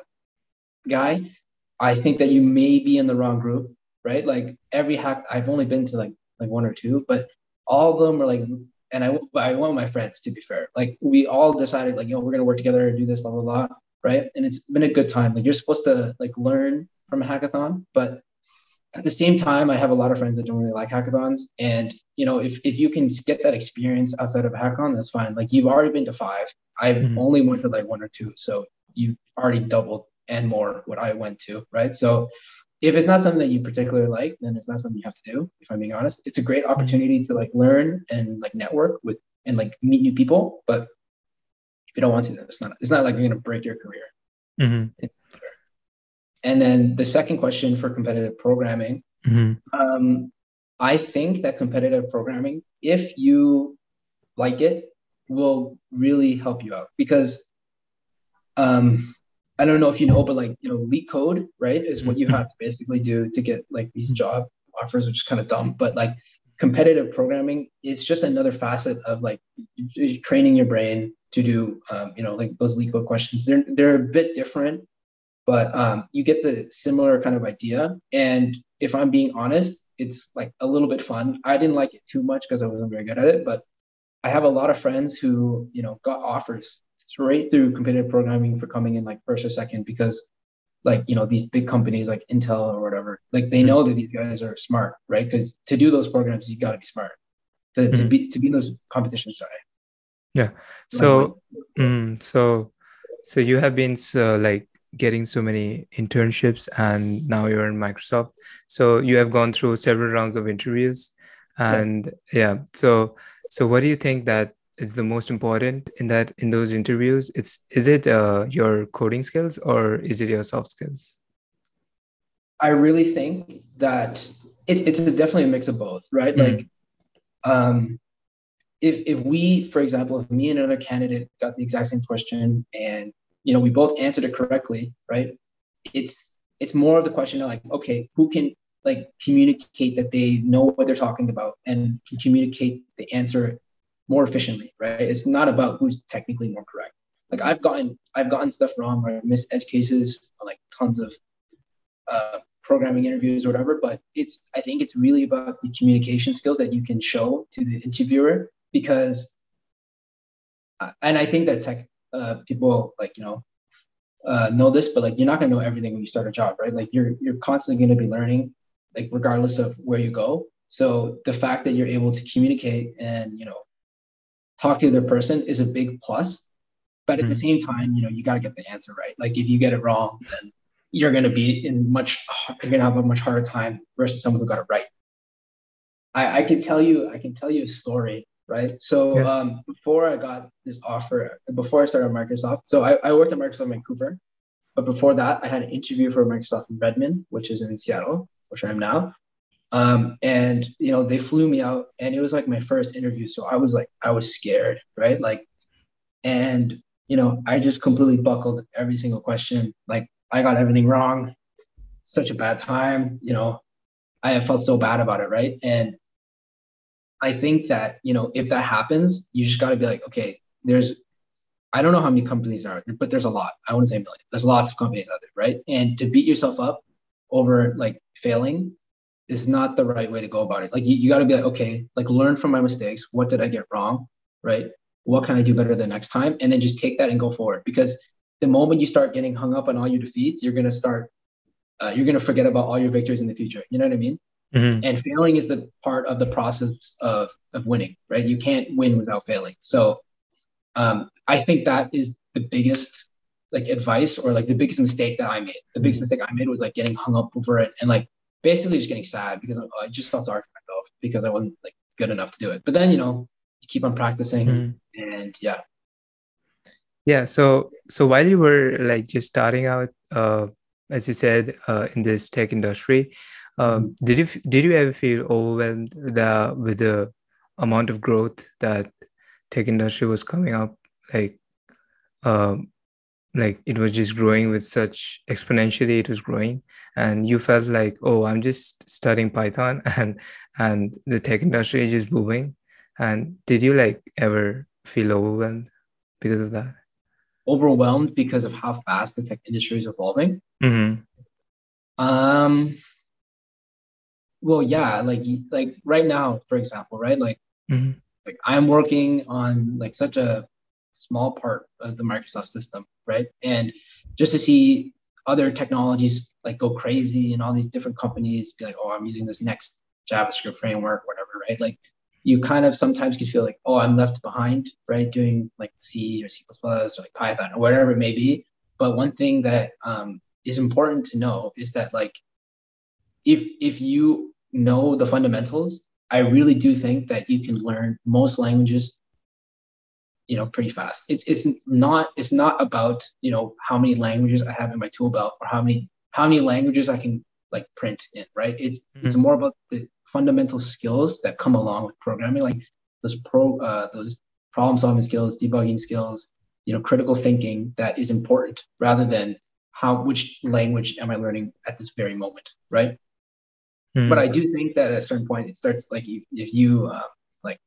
guy, 0.87 1.31
I 1.79 1.95
think 1.95 2.17
that 2.19 2.29
you 2.29 2.41
may 2.41 2.79
be 2.79 2.97
in 2.97 3.07
the 3.07 3.15
wrong 3.15 3.39
group, 3.39 3.71
right? 4.03 4.25
Like 4.25 4.57
every 4.71 4.95
hack, 4.95 5.25
I've 5.29 5.49
only 5.49 5.65
been 5.65 5.85
to 5.87 5.97
like 5.97 6.13
like 6.39 6.49
one 6.49 6.65
or 6.65 6.73
two, 6.73 7.05
but 7.07 7.27
all 7.67 7.93
of 7.93 7.99
them 7.99 8.21
are 8.21 8.25
like, 8.25 8.43
and 8.91 9.03
I 9.03 9.19
I 9.35 9.53
with 9.53 9.71
my 9.71 9.87
friends 9.87 10.21
to 10.21 10.31
be 10.31 10.41
fair. 10.41 10.69
Like 10.75 10.97
we 11.01 11.27
all 11.27 11.53
decided 11.53 11.95
like 11.95 12.07
you 12.07 12.15
know 12.15 12.21
we're 12.21 12.31
gonna 12.31 12.43
work 12.43 12.57
together 12.57 12.87
and 12.87 12.97
do 12.97 13.05
this 13.05 13.21
blah 13.21 13.31
blah 13.31 13.41
blah, 13.41 13.67
right? 14.03 14.29
And 14.35 14.45
it's 14.45 14.59
been 14.59 14.83
a 14.83 14.93
good 14.93 15.09
time. 15.09 15.33
Like 15.33 15.45
you're 15.45 15.53
supposed 15.53 15.83
to 15.85 16.15
like 16.19 16.31
learn 16.37 16.89
from 17.13 17.21
a 17.21 17.27
hackathon, 17.27 17.85
but 17.93 18.21
at 18.95 19.03
the 19.03 19.11
same 19.11 19.37
time, 19.37 19.69
I 19.69 19.77
have 19.77 19.91
a 19.91 19.93
lot 19.93 20.11
of 20.11 20.17
friends 20.17 20.37
that 20.37 20.47
don't 20.47 20.57
really 20.57 20.71
like 20.71 20.89
hackathons. 20.89 21.41
And 21.59 21.93
you 22.15 22.25
know, 22.25 22.39
if 22.39 22.59
if 22.63 22.79
you 22.79 22.89
can 22.89 23.07
get 23.27 23.43
that 23.43 23.53
experience 23.53 24.15
outside 24.19 24.45
of 24.45 24.53
a 24.53 24.57
hackathon, 24.57 24.95
that's 24.95 25.11
fine. 25.11 25.35
Like 25.35 25.51
you've 25.51 25.67
already 25.67 25.91
been 25.91 26.05
to 26.05 26.13
five. 26.13 26.47
I've 26.79 26.97
mm-hmm. 26.97 27.19
only 27.19 27.41
went 27.41 27.61
to 27.61 27.69
like 27.69 27.85
one 27.85 28.01
or 28.01 28.07
two, 28.07 28.33
so 28.35 28.65
you've 28.95 29.15
already 29.37 29.59
doubled 29.59 30.05
and 30.27 30.47
more 30.47 30.81
what 30.87 30.97
I 30.97 31.13
went 31.13 31.37
to, 31.41 31.67
right? 31.71 31.93
So 31.93 32.29
if 32.81 32.95
it's 32.95 33.05
not 33.05 33.21
something 33.21 33.39
that 33.39 33.53
you 33.53 33.59
particularly 33.61 34.09
like, 34.09 34.35
then 34.41 34.55
it's 34.57 34.67
not 34.67 34.79
something 34.79 34.97
you 34.97 35.05
have 35.05 35.21
to 35.21 35.31
do. 35.31 35.51
If 35.61 35.69
I'm 35.69 35.79
being 35.79 35.93
honest, 35.93 36.23
it's 36.25 36.39
a 36.39 36.41
great 36.49 36.65
opportunity 36.65 37.23
to 37.25 37.33
like 37.35 37.51
learn 37.53 38.03
and 38.09 38.41
like 38.41 38.55
network 38.55 38.99
with 39.03 39.17
and 39.45 39.55
like 39.55 39.77
meet 39.83 40.01
new 40.01 40.13
people. 40.13 40.63
But 40.65 40.81
if 41.89 41.95
you 41.95 42.01
don't 42.01 42.11
want 42.11 42.25
to, 42.25 42.33
then 42.33 42.45
it's 42.45 42.59
not. 42.59 42.71
It's 42.81 42.89
not 42.89 43.03
like 43.03 43.13
you're 43.15 43.27
gonna 43.29 43.39
break 43.39 43.65
your 43.65 43.75
career. 43.75 44.05
Mm-hmm. 44.59 45.05
And 46.43 46.61
then 46.61 46.95
the 46.95 47.05
second 47.05 47.37
question 47.37 47.75
for 47.75 47.89
competitive 47.89 48.37
programming, 48.37 49.03
mm-hmm. 49.25 49.79
um, 49.79 50.31
I 50.79 50.97
think 50.97 51.43
that 51.43 51.57
competitive 51.57 52.09
programming, 52.09 52.63
if 52.81 53.17
you 53.17 53.77
like 54.35 54.61
it, 54.61 54.89
will 55.29 55.77
really 55.91 56.35
help 56.35 56.63
you 56.63 56.73
out 56.73 56.87
because 56.97 57.47
um, 58.57 59.15
I 59.57 59.65
don't 59.65 59.79
know 59.79 59.89
if 59.89 60.01
you 60.01 60.07
know, 60.07 60.23
but 60.23 60.35
like 60.35 60.55
you 60.59 60.69
know, 60.69 60.79
LeetCode, 60.79 61.47
right, 61.59 61.83
is 61.83 62.03
what 62.03 62.17
you 62.17 62.27
have 62.27 62.49
to 62.49 62.55
basically 62.59 62.99
do 62.99 63.29
to 63.29 63.41
get 63.41 63.65
like 63.71 63.91
these 63.93 64.09
mm-hmm. 64.09 64.15
job 64.15 64.43
offers, 64.81 65.05
which 65.05 65.17
is 65.17 65.23
kind 65.23 65.39
of 65.39 65.47
dumb. 65.47 65.73
But 65.73 65.95
like 65.95 66.11
competitive 66.59 67.13
programming 67.13 67.69
is 67.83 68.03
just 68.03 68.23
another 68.23 68.51
facet 68.51 68.97
of 69.05 69.21
like 69.21 69.39
training 70.23 70.55
your 70.55 70.65
brain 70.65 71.13
to 71.31 71.41
do 71.41 71.81
um, 71.89 72.13
you 72.15 72.23
know 72.23 72.35
like 72.35 72.51
those 72.59 72.77
LeetCode 72.77 73.05
questions. 73.05 73.45
They're 73.45 73.63
they're 73.67 73.95
a 73.95 73.99
bit 73.99 74.35
different 74.35 74.85
but 75.45 75.73
um, 75.75 76.07
you 76.11 76.23
get 76.23 76.43
the 76.43 76.67
similar 76.71 77.21
kind 77.21 77.35
of 77.35 77.43
idea. 77.43 77.95
And 78.11 78.55
if 78.79 78.95
I'm 78.95 79.09
being 79.09 79.33
honest, 79.35 79.77
it's 79.97 80.29
like 80.35 80.53
a 80.59 80.67
little 80.67 80.87
bit 80.87 81.01
fun. 81.01 81.39
I 81.43 81.57
didn't 81.57 81.75
like 81.75 81.93
it 81.93 82.01
too 82.05 82.23
much 82.23 82.45
because 82.47 82.63
I 82.63 82.67
wasn't 82.67 82.91
very 82.91 83.03
good 83.03 83.17
at 83.17 83.27
it, 83.27 83.45
but 83.45 83.61
I 84.23 84.29
have 84.29 84.43
a 84.43 84.49
lot 84.49 84.69
of 84.69 84.79
friends 84.79 85.17
who, 85.17 85.69
you 85.73 85.83
know, 85.83 85.99
got 86.03 86.21
offers 86.21 86.81
straight 86.97 87.51
through 87.51 87.73
competitive 87.73 88.09
programming 88.09 88.59
for 88.59 88.67
coming 88.67 88.95
in 88.95 89.03
like 89.03 89.19
first 89.25 89.45
or 89.45 89.49
second 89.49 89.85
because 89.85 90.31
like, 90.85 91.03
you 91.07 91.15
know, 91.15 91.25
these 91.25 91.45
big 91.45 91.67
companies 91.67 92.07
like 92.07 92.25
Intel 92.31 92.73
or 92.73 92.81
whatever, 92.81 93.19
like 93.31 93.49
they 93.49 93.63
know 93.63 93.83
that 93.83 93.93
these 93.93 94.09
guys 94.09 94.41
are 94.41 94.55
smart, 94.55 94.95
right? 95.07 95.25
Because 95.25 95.57
to 95.67 95.77
do 95.77 95.91
those 95.91 96.07
programs, 96.07 96.49
you 96.49 96.57
got 96.57 96.71
to 96.71 96.77
be 96.77 96.85
smart 96.85 97.11
to, 97.75 97.81
mm-hmm. 97.81 97.95
to 97.95 98.03
be 98.05 98.29
to 98.29 98.39
be 98.39 98.47
in 98.47 98.53
those 98.53 98.75
competitions. 98.89 99.37
Sorry. 99.37 99.51
Yeah. 100.33 100.49
So, 100.89 101.41
mm, 101.77 102.21
so, 102.21 102.71
so 103.23 103.39
you 103.39 103.57
have 103.57 103.75
been 103.75 103.95
so 103.95 104.37
like 104.37 104.67
getting 104.97 105.25
so 105.25 105.41
many 105.41 105.87
internships 105.97 106.69
and 106.77 107.27
now 107.27 107.47
you're 107.47 107.65
in 107.65 107.75
Microsoft. 107.75 108.31
So 108.67 108.99
you 108.99 109.17
have 109.17 109.31
gone 109.31 109.53
through 109.53 109.75
several 109.77 110.11
rounds 110.11 110.35
of 110.35 110.47
interviews 110.47 111.11
and 111.57 112.05
yeah. 112.31 112.39
yeah. 112.39 112.57
So 112.73 113.15
so 113.49 113.67
what 113.67 113.81
do 113.81 113.87
you 113.87 113.95
think 113.95 114.25
that 114.25 114.53
is 114.77 114.95
the 114.95 115.03
most 115.03 115.29
important 115.29 115.89
in 115.97 116.07
that 116.07 116.33
in 116.37 116.49
those 116.49 116.71
interviews? 116.71 117.31
It's 117.35 117.65
is 117.69 117.87
it 117.87 118.07
uh, 118.07 118.47
your 118.49 118.87
coding 118.87 119.23
skills 119.23 119.57
or 119.59 119.95
is 119.95 120.21
it 120.21 120.29
your 120.29 120.43
soft 120.43 120.71
skills? 120.71 121.17
I 122.59 122.69
really 122.69 123.03
think 123.03 123.63
that 123.77 124.27
it's 124.67 124.81
it's 124.81 124.99
definitely 124.99 125.43
a 125.45 125.47
mix 125.47 125.67
of 125.67 125.77
both, 125.77 126.07
right? 126.11 126.35
Mm-hmm. 126.35 126.55
Like 126.55 126.67
um 127.45 127.99
if 128.81 129.03
if 129.05 129.25
we, 129.25 129.63
for 129.63 129.81
example, 129.81 130.19
if 130.19 130.29
me 130.29 130.49
and 130.49 130.59
another 130.59 130.77
candidate 130.77 131.29
got 131.39 131.55
the 131.55 131.63
exact 131.63 131.87
same 131.87 132.01
question 132.01 132.65
and 132.73 133.13
you 133.43 133.53
know 133.53 133.59
we 133.59 133.69
both 133.69 133.99
answered 133.99 134.23
it 134.23 134.33
correctly 134.33 134.93
right? 135.09 135.37
It's 135.93 136.35
it's 136.59 136.73
more 136.73 136.97
of 136.97 137.05
the 137.05 137.11
question 137.11 137.41
of 137.41 137.47
like 137.49 137.61
okay 137.71 138.09
who 138.15 138.29
can 138.29 138.53
like 138.85 139.09
communicate 139.23 139.95
that 139.95 140.11
they 140.11 140.37
know 140.37 140.65
what 140.65 140.87
they're 140.87 140.95
talking 140.95 141.29
about 141.29 141.57
and 141.65 141.99
can 142.07 142.17
communicate 142.19 142.83
the 142.97 143.11
answer 143.13 143.59
more 144.07 144.23
efficiently 144.23 144.73
right? 144.79 145.01
It's 145.01 145.25
not 145.27 145.47
about 145.47 145.79
who's 145.79 146.01
technically 146.09 146.49
more 146.49 146.65
correct. 146.65 146.93
Like 147.31 147.41
i've 147.41 147.61
gotten 147.61 147.97
i've 148.15 148.29
gotten 148.29 148.49
stuff 148.49 148.71
wrong 148.77 149.03
or 149.05 149.19
missed 149.23 149.47
edge 149.51 149.65
cases 149.65 150.29
on 150.39 150.45
like 150.45 150.59
tons 150.77 150.99
of 150.99 151.11
uh, 152.11 152.39
programming 152.63 153.05
interviews 153.05 153.45
or 153.45 153.49
whatever 153.49 153.79
but 153.81 153.99
it's 154.15 154.41
i 154.55 154.61
think 154.61 154.81
it's 154.81 154.95
really 154.95 155.23
about 155.23 155.61
the 155.61 155.69
communication 155.77 156.33
skills 156.33 156.57
that 156.57 156.73
you 156.73 156.83
can 156.83 156.99
show 156.99 157.47
to 157.51 157.65
the 157.65 157.77
interviewer 157.79 158.49
because 158.71 159.33
uh, 160.79 160.91
and 161.01 161.17
i 161.17 161.25
think 161.25 161.45
that 161.45 161.61
tech 161.61 161.87
uh, 162.13 162.35
people 162.47 162.93
like 162.99 163.17
you 163.17 163.23
know 163.23 163.43
uh, 164.25 164.49
know 164.53 164.69
this, 164.69 164.89
but 164.89 165.03
like 165.03 165.17
you're 165.17 165.25
not 165.25 165.39
gonna 165.39 165.53
know 165.53 165.59
everything 165.59 165.93
when 165.93 166.01
you 166.01 166.07
start 166.07 166.27
a 166.27 166.31
job, 166.31 166.55
right? 166.59 166.73
Like 166.73 166.89
you're 166.93 167.11
you're 167.19 167.37
constantly 167.37 167.85
gonna 167.85 167.99
be 167.99 168.07
learning, 168.07 168.53
like 168.95 169.09
regardless 169.11 169.59
of 169.59 169.75
where 169.83 169.99
you 169.99 170.11
go. 170.11 170.45
So 170.67 171.17
the 171.25 171.33
fact 171.33 171.65
that 171.65 171.73
you're 171.73 171.87
able 171.87 172.11
to 172.11 172.31
communicate 172.31 172.95
and 172.99 173.37
you 173.37 173.45
know 173.45 173.57
talk 174.59 174.79
to 174.79 174.89
the 174.89 174.99
other 174.99 175.07
person 175.07 175.43
is 175.43 175.59
a 175.59 175.65
big 175.65 176.01
plus. 176.01 176.47
But 177.05 177.19
at 177.19 177.25
mm-hmm. 177.25 177.29
the 177.29 177.35
same 177.35 177.59
time, 177.59 177.93
you 177.95 178.01
know, 178.01 178.09
you 178.09 178.23
gotta 178.23 178.39
get 178.39 178.55
the 178.55 178.69
answer 178.69 178.93
right. 178.93 179.13
Like 179.19 179.37
if 179.37 179.49
you 179.49 179.57
get 179.57 179.73
it 179.73 179.83
wrong, 179.83 180.19
then 180.31 180.53
you're 180.91 181.11
gonna 181.11 181.29
be 181.29 181.65
in 181.67 181.91
much 181.91 182.17
you're 182.61 182.71
gonna 182.71 182.83
have 182.83 182.95
a 182.97 183.03
much 183.03 183.19
harder 183.19 183.45
time 183.45 183.81
versus 183.97 184.21
someone 184.21 184.39
who 184.39 184.47
got 184.47 184.59
it 184.59 184.65
right. 184.69 184.85
I, 186.13 186.39
I 186.39 186.43
can 186.43 186.61
tell 186.61 186.81
you 186.81 187.09
I 187.09 187.17
can 187.17 187.33
tell 187.33 187.51
you 187.51 187.63
a 187.63 187.67
story 187.67 188.25
right? 188.47 188.81
So 188.81 189.17
yeah. 189.17 189.23
um, 189.23 189.61
before 189.67 190.09
I 190.09 190.17
got 190.17 190.49
this 190.65 190.79
offer, 190.85 191.39
before 191.55 191.83
I 191.83 191.85
started 191.85 192.11
Microsoft, 192.11 192.61
so 192.65 192.83
I, 192.83 192.97
I 193.03 193.13
worked 193.13 193.31
at 193.31 193.39
Microsoft 193.39 193.69
Vancouver, 193.69 194.17
but 194.75 194.85
before 194.85 195.13
that, 195.13 195.43
I 195.43 195.47
had 195.47 195.63
an 195.63 195.69
interview 195.69 196.09
for 196.09 196.25
Microsoft 196.25 196.69
in 196.69 196.79
Redmond, 196.79 197.25
which 197.29 197.51
is 197.51 197.61
in 197.61 197.77
Seattle, 197.77 198.27
which 198.49 198.63
I 198.63 198.69
am 198.69 198.79
now. 198.79 199.13
Um, 199.71 200.17
and 200.21 200.67
you 200.79 200.91
know, 200.91 201.03
they 201.03 201.17
flew 201.17 201.47
me 201.47 201.61
out, 201.61 201.87
and 201.99 202.13
it 202.13 202.21
was 202.21 202.33
like 202.33 202.47
my 202.47 202.59
first 202.59 202.95
interview, 202.95 203.27
so 203.27 203.45
I 203.45 203.55
was 203.55 203.73
like, 203.73 203.89
I 204.03 204.11
was 204.11 204.35
scared, 204.35 204.79
right? 204.95 205.19
Like, 205.19 205.47
and 206.23 206.81
you 207.07 207.17
know, 207.17 207.41
I 207.47 207.59
just 207.59 207.81
completely 207.81 208.17
buckled 208.17 208.65
every 208.75 208.97
single 208.97 209.19
question. 209.19 209.73
Like, 209.87 210.07
I 210.31 210.41
got 210.41 210.57
everything 210.57 210.87
wrong. 210.87 211.33
Such 212.05 212.29
a 212.29 212.35
bad 212.35 212.59
time, 212.59 213.19
you 213.21 213.33
know. 213.33 213.61
I 214.21 214.39
felt 214.39 214.61
so 214.61 214.77
bad 214.77 214.99
about 214.99 215.19
it, 215.19 215.29
right? 215.29 215.57
And 215.63 215.95
I 217.23 217.33
think 217.33 217.67
that 217.69 217.99
you 218.03 218.13
know, 218.13 218.31
if 218.35 218.49
that 218.49 218.65
happens, 218.65 219.27
you 219.31 219.45
just 219.45 219.59
got 219.59 219.69
to 219.69 219.77
be 219.77 219.85
like, 219.85 220.05
okay, 220.07 220.39
there's 220.63 220.93
I 221.71 221.81
don't 221.81 221.91
know 221.91 222.01
how 222.01 222.09
many 222.11 222.21
companies 222.21 222.65
are, 222.67 222.83
but 222.99 223.09
there's 223.09 223.25
a 223.25 223.29
lot. 223.29 223.53
I 223.67 223.73
wouldn't 223.73 223.89
say 223.89 223.95
a 223.95 223.99
million. 223.99 224.21
There's 224.31 224.45
lots 224.45 224.69
of 224.69 224.77
companies 224.77 225.07
out 225.11 225.19
there, 225.21 225.31
right? 225.35 225.57
And 225.67 225.97
to 225.97 226.05
beat 226.05 226.25
yourself 226.25 226.59
up 226.59 226.81
over 227.31 227.73
like 227.77 227.99
failing 228.15 228.73
is 229.27 229.47
not 229.47 229.75
the 229.75 229.85
right 229.85 230.11
way 230.11 230.21
to 230.21 230.27
go 230.27 230.41
about 230.41 230.63
it. 230.63 230.71
Like 230.71 230.85
you, 230.85 230.95
you 230.95 231.09
got 231.09 231.19
to 231.19 231.25
be 231.25 231.33
like, 231.33 231.45
okay, 231.45 231.85
like 231.95 232.09
learn 232.09 232.35
from 232.35 232.51
my 232.51 232.61
mistakes. 232.61 233.07
What 233.11 233.29
did 233.29 233.41
I 233.41 233.47
get 233.47 233.65
wrong, 233.71 234.07
right? 234.43 234.67
What 235.05 235.23
can 235.23 235.35
I 235.35 235.41
do 235.41 235.55
better 235.55 235.73
the 235.73 235.87
next 235.87 236.09
time? 236.09 236.37
And 236.41 236.51
then 236.51 236.61
just 236.61 236.77
take 236.77 236.99
that 236.99 237.09
and 237.09 237.19
go 237.19 237.31
forward. 237.31 237.63
Because 237.65 237.97
the 238.39 238.47
moment 238.47 238.79
you 238.79 238.85
start 238.85 239.13
getting 239.13 239.33
hung 239.33 239.55
up 239.55 239.67
on 239.67 239.75
all 239.75 239.87
your 239.87 239.99
defeats, 239.99 240.43
you're 240.43 240.53
gonna 240.53 240.69
start, 240.69 241.09
uh, 241.81 241.91
you're 241.95 242.05
gonna 242.05 242.19
forget 242.19 242.45
about 242.45 242.67
all 242.67 242.77
your 242.77 242.91
victories 242.91 243.21
in 243.21 243.27
the 243.27 243.33
future. 243.33 243.63
You 243.71 243.79
know 243.79 243.85
what 243.85 243.93
I 243.93 243.97
mean? 243.97 244.19
Mm-hmm. 244.53 244.85
And 244.85 244.99
failing 244.99 245.35
is 245.35 245.47
the 245.47 245.69
part 245.83 246.05
of 246.05 246.19
the 246.19 246.27
process 246.27 246.95
of 247.01 247.31
of 247.53 247.65
winning, 247.65 247.95
right? 248.09 248.23
You 248.23 248.37
can't 248.37 248.67
win 248.75 248.97
without 248.97 249.25
failing. 249.25 249.55
So 249.59 250.01
um, 250.75 251.09
I 251.27 251.41
think 251.41 251.65
that 251.65 251.93
is 251.93 252.15
the 252.33 252.41
biggest 252.41 253.05
like 253.51 253.67
advice 253.67 254.17
or 254.17 254.31
like 254.31 254.47
the 254.47 254.55
biggest 254.55 254.79
mistake 254.79 255.17
that 255.17 255.29
I 255.29 255.39
made. 255.39 255.55
The 255.73 255.79
biggest 255.79 255.97
mm-hmm. 255.97 256.03
mistake 256.03 256.19
I 256.27 256.33
made 256.33 256.49
was 256.49 256.59
like 256.59 256.73
getting 256.73 256.95
hung 256.95 257.15
up 257.15 257.29
over 257.35 257.59
it 257.59 257.73
and 257.81 257.89
like 257.89 258.07
basically 258.41 258.77
just 258.77 258.89
getting 258.89 259.03
sad 259.03 259.41
because 259.41 259.57
I 259.57 259.87
just 259.87 260.09
felt 260.09 260.25
sorry 260.25 260.41
for 260.41 260.61
myself 260.61 260.87
because 261.01 261.25
I 261.25 261.29
wasn't 261.29 261.55
like 261.63 261.75
good 261.97 262.09
enough 262.09 262.31
to 262.31 262.39
do 262.39 262.51
it. 262.51 262.63
But 262.65 262.73
then 262.73 262.91
you 262.91 262.97
know 262.97 263.27
you 263.61 263.67
keep 263.67 263.83
on 263.83 263.95
practicing 263.95 264.47
mm-hmm. 264.47 265.01
and 265.01 265.35
yeah. 265.41 265.61
Yeah. 267.05 267.25
So 267.25 267.71
so 267.89 268.07
while 268.07 268.25
you 268.25 268.37
were 268.37 268.77
like 268.79 269.07
just 269.07 269.27
starting 269.27 269.65
out, 269.65 269.89
uh, 270.11 270.47
as 270.93 271.07
you 271.07 271.13
said, 271.13 271.55
uh, 271.67 271.87
in 271.95 272.03
this 272.03 272.29
tech 272.29 272.53
industry, 272.53 273.15
um, 273.57 273.67
mm-hmm. 273.67 274.05
did 274.05 274.17
you 274.17 274.25
did 274.49 274.63
you 274.63 274.73
ever 274.73 274.93
feel 274.93 275.21
overwhelmed 275.29 275.91
the 275.91 276.53
with 276.57 276.79
the 276.79 277.11
amount 277.57 277.89
of 277.89 278.01
growth 278.01 278.47
that 278.59 278.91
tech 279.51 279.67
industry 279.67 280.07
was 280.07 280.23
coming 280.23 280.53
up? 280.53 280.75
Like 281.13 281.39
um 282.23 282.69
like 283.35 283.59
it 283.65 283.77
was 283.77 283.91
just 283.91 284.15
growing 284.15 284.51
with 284.51 284.63
such 284.63 285.21
exponentially 285.29 285.99
it 285.99 286.07
was 286.07 286.21
growing 286.21 286.61
and 286.95 287.27
you 287.27 287.39
felt 287.39 287.65
like 287.65 287.97
oh 288.03 288.25
i'm 288.25 288.43
just 288.43 288.87
studying 288.87 289.29
python 289.29 289.81
and 289.97 290.19
and 290.59 290.97
the 291.05 291.19
tech 291.19 291.41
industry 291.41 291.83
is 291.83 291.91
just 291.91 292.09
booming. 292.09 292.55
And 292.99 293.37
did 293.47 293.61
you 293.61 293.73
like 293.73 294.01
ever 294.17 294.67
feel 294.85 295.11
overwhelmed 295.11 295.69
because 296.21 296.41
of 296.41 296.51
that 296.51 296.75
overwhelmed 297.47 298.15
because 298.15 298.45
of 298.45 298.53
how 298.53 298.73
fast 298.85 299.15
the 299.15 299.23
tech 299.23 299.39
industry 299.47 299.77
is 299.77 299.87
evolving 299.87 300.41
mm-hmm. 300.63 301.01
um 302.03 302.77
well 304.41 304.61
yeah 304.61 305.01
like 305.01 305.23
like 305.51 305.75
right 305.83 306.05
now 306.05 306.39
for 306.47 306.57
example 306.57 306.97
right 306.97 307.19
like 307.19 307.39
mm-hmm 307.71 307.91
like 308.25 308.37
I'm 308.45 308.67
working 308.67 309.25
on 309.27 309.77
like 309.77 309.95
such 309.95 310.17
a 310.17 310.47
small 310.93 311.31
part 311.31 311.67
of 311.81 311.97
the 311.97 312.03
Microsoft 312.03 312.47
system, 312.47 312.85
right? 313.05 313.27
And 313.43 313.73
just 314.17 314.31
to 314.31 314.39
see 314.39 314.93
other 315.25 315.51
technologies 315.51 316.31
like 316.43 316.57
go 316.57 316.71
crazy 316.71 317.33
and 317.33 317.41
all 317.41 317.53
these 317.53 317.67
different 317.67 317.97
companies 317.97 318.53
be 318.53 318.65
like, 318.65 318.75
oh, 318.81 318.91
I'm 318.91 319.05
using 319.05 319.25
this 319.25 319.41
next 319.41 319.77
JavaScript 320.11 320.57
framework, 320.57 321.03
whatever, 321.05 321.29
right? 321.47 321.59
Like 321.59 321.79
you 322.23 322.39
kind 322.39 322.65
of 322.65 322.75
sometimes 322.75 323.17
can 323.17 323.27
feel 323.27 323.43
like, 323.43 323.59
oh, 323.65 323.79
I'm 323.79 323.97
left 323.97 324.21
behind, 324.21 324.71
right? 324.87 325.11
Doing 325.11 325.51
like 325.59 325.73
C 325.77 326.23
or 326.23 326.29
C++ 326.29 326.43
or 326.63 326.87
like 326.99 327.13
Python 327.13 327.51
or 327.53 327.59
whatever 327.59 327.91
it 327.91 327.97
may 327.97 328.13
be. 328.13 328.45
But 328.77 328.95
one 328.95 329.11
thing 329.11 329.41
that 329.43 329.71
um, 329.85 330.21
is 330.45 330.57
important 330.57 331.05
to 331.07 331.17
know 331.17 331.51
is 331.57 331.73
that 331.73 331.93
like 331.93 332.15
if 333.25 333.45
if 333.61 333.79
you 333.79 334.33
know 334.51 334.95
the 334.95 335.05
fundamentals 335.05 335.87
I 336.13 336.19
really 336.19 336.53
do 336.53 336.75
think 336.75 337.07
that 337.07 337.27
you 337.27 337.43
can 337.43 337.57
learn 337.57 337.97
most 338.05 338.37
languages, 338.37 338.99
you 340.27 340.37
know, 340.37 340.45
pretty 340.45 340.69
fast. 340.69 341.05
It's 341.09 341.23
it's 341.23 341.47
not 341.65 342.09
it's 342.15 342.31
not 342.31 342.61
about 342.61 343.03
you 343.21 343.31
know 343.31 343.55
how 343.59 343.79
many 343.79 343.95
languages 343.95 344.43
I 344.43 344.51
have 344.51 344.71
in 344.71 344.77
my 344.77 344.89
tool 344.89 345.09
belt 345.09 345.33
or 345.41 345.47
how 345.47 345.63
many 345.63 345.89
how 346.11 346.27
many 346.27 346.39
languages 346.39 346.87
I 346.87 346.97
can 346.97 347.25
like 347.51 347.65
print 347.75 348.03
in, 348.13 348.25
right? 348.35 348.55
It's 348.59 348.79
mm-hmm. 348.95 349.07
it's 349.07 349.15
more 349.15 349.33
about 349.33 349.55
the 349.71 349.87
fundamental 350.13 350.59
skills 350.59 351.21
that 351.23 351.37
come 351.39 351.55
along 351.55 351.87
with 351.87 351.99
programming, 351.99 352.43
like 352.43 352.61
those 353.01 353.15
pro 353.25 353.59
uh, 353.59 353.87
those 353.93 354.17
problem 354.53 354.77
solving 354.77 355.01
skills, 355.01 355.37
debugging 355.37 355.79
skills, 355.79 356.31
you 356.65 356.73
know, 356.73 356.79
critical 356.79 357.15
thinking 357.15 357.73
that 357.77 357.97
is 357.97 358.11
important 358.11 358.63
rather 358.79 359.03
than 359.03 359.35
how 359.71 360.01
which 360.03 360.39
language 360.43 360.97
am 360.99 361.09
I 361.09 361.15
learning 361.15 361.51
at 361.67 361.77
this 361.77 361.91
very 361.97 362.13
moment, 362.13 362.51
right? 362.69 362.97
Mm. 363.97 364.09
But 364.09 364.19
I 364.19 364.27
do 364.27 364.51
think 364.53 364.75
that 364.75 364.91
at 364.91 364.97
a 364.97 365.01
certain 365.01 365.27
point, 365.27 365.49
it 365.49 365.57
starts 365.57 365.87
like 365.91 366.07
if, 366.07 366.23
if 366.31 366.53
you 366.53 366.87
uh, 366.87 367.09
like 367.43 367.59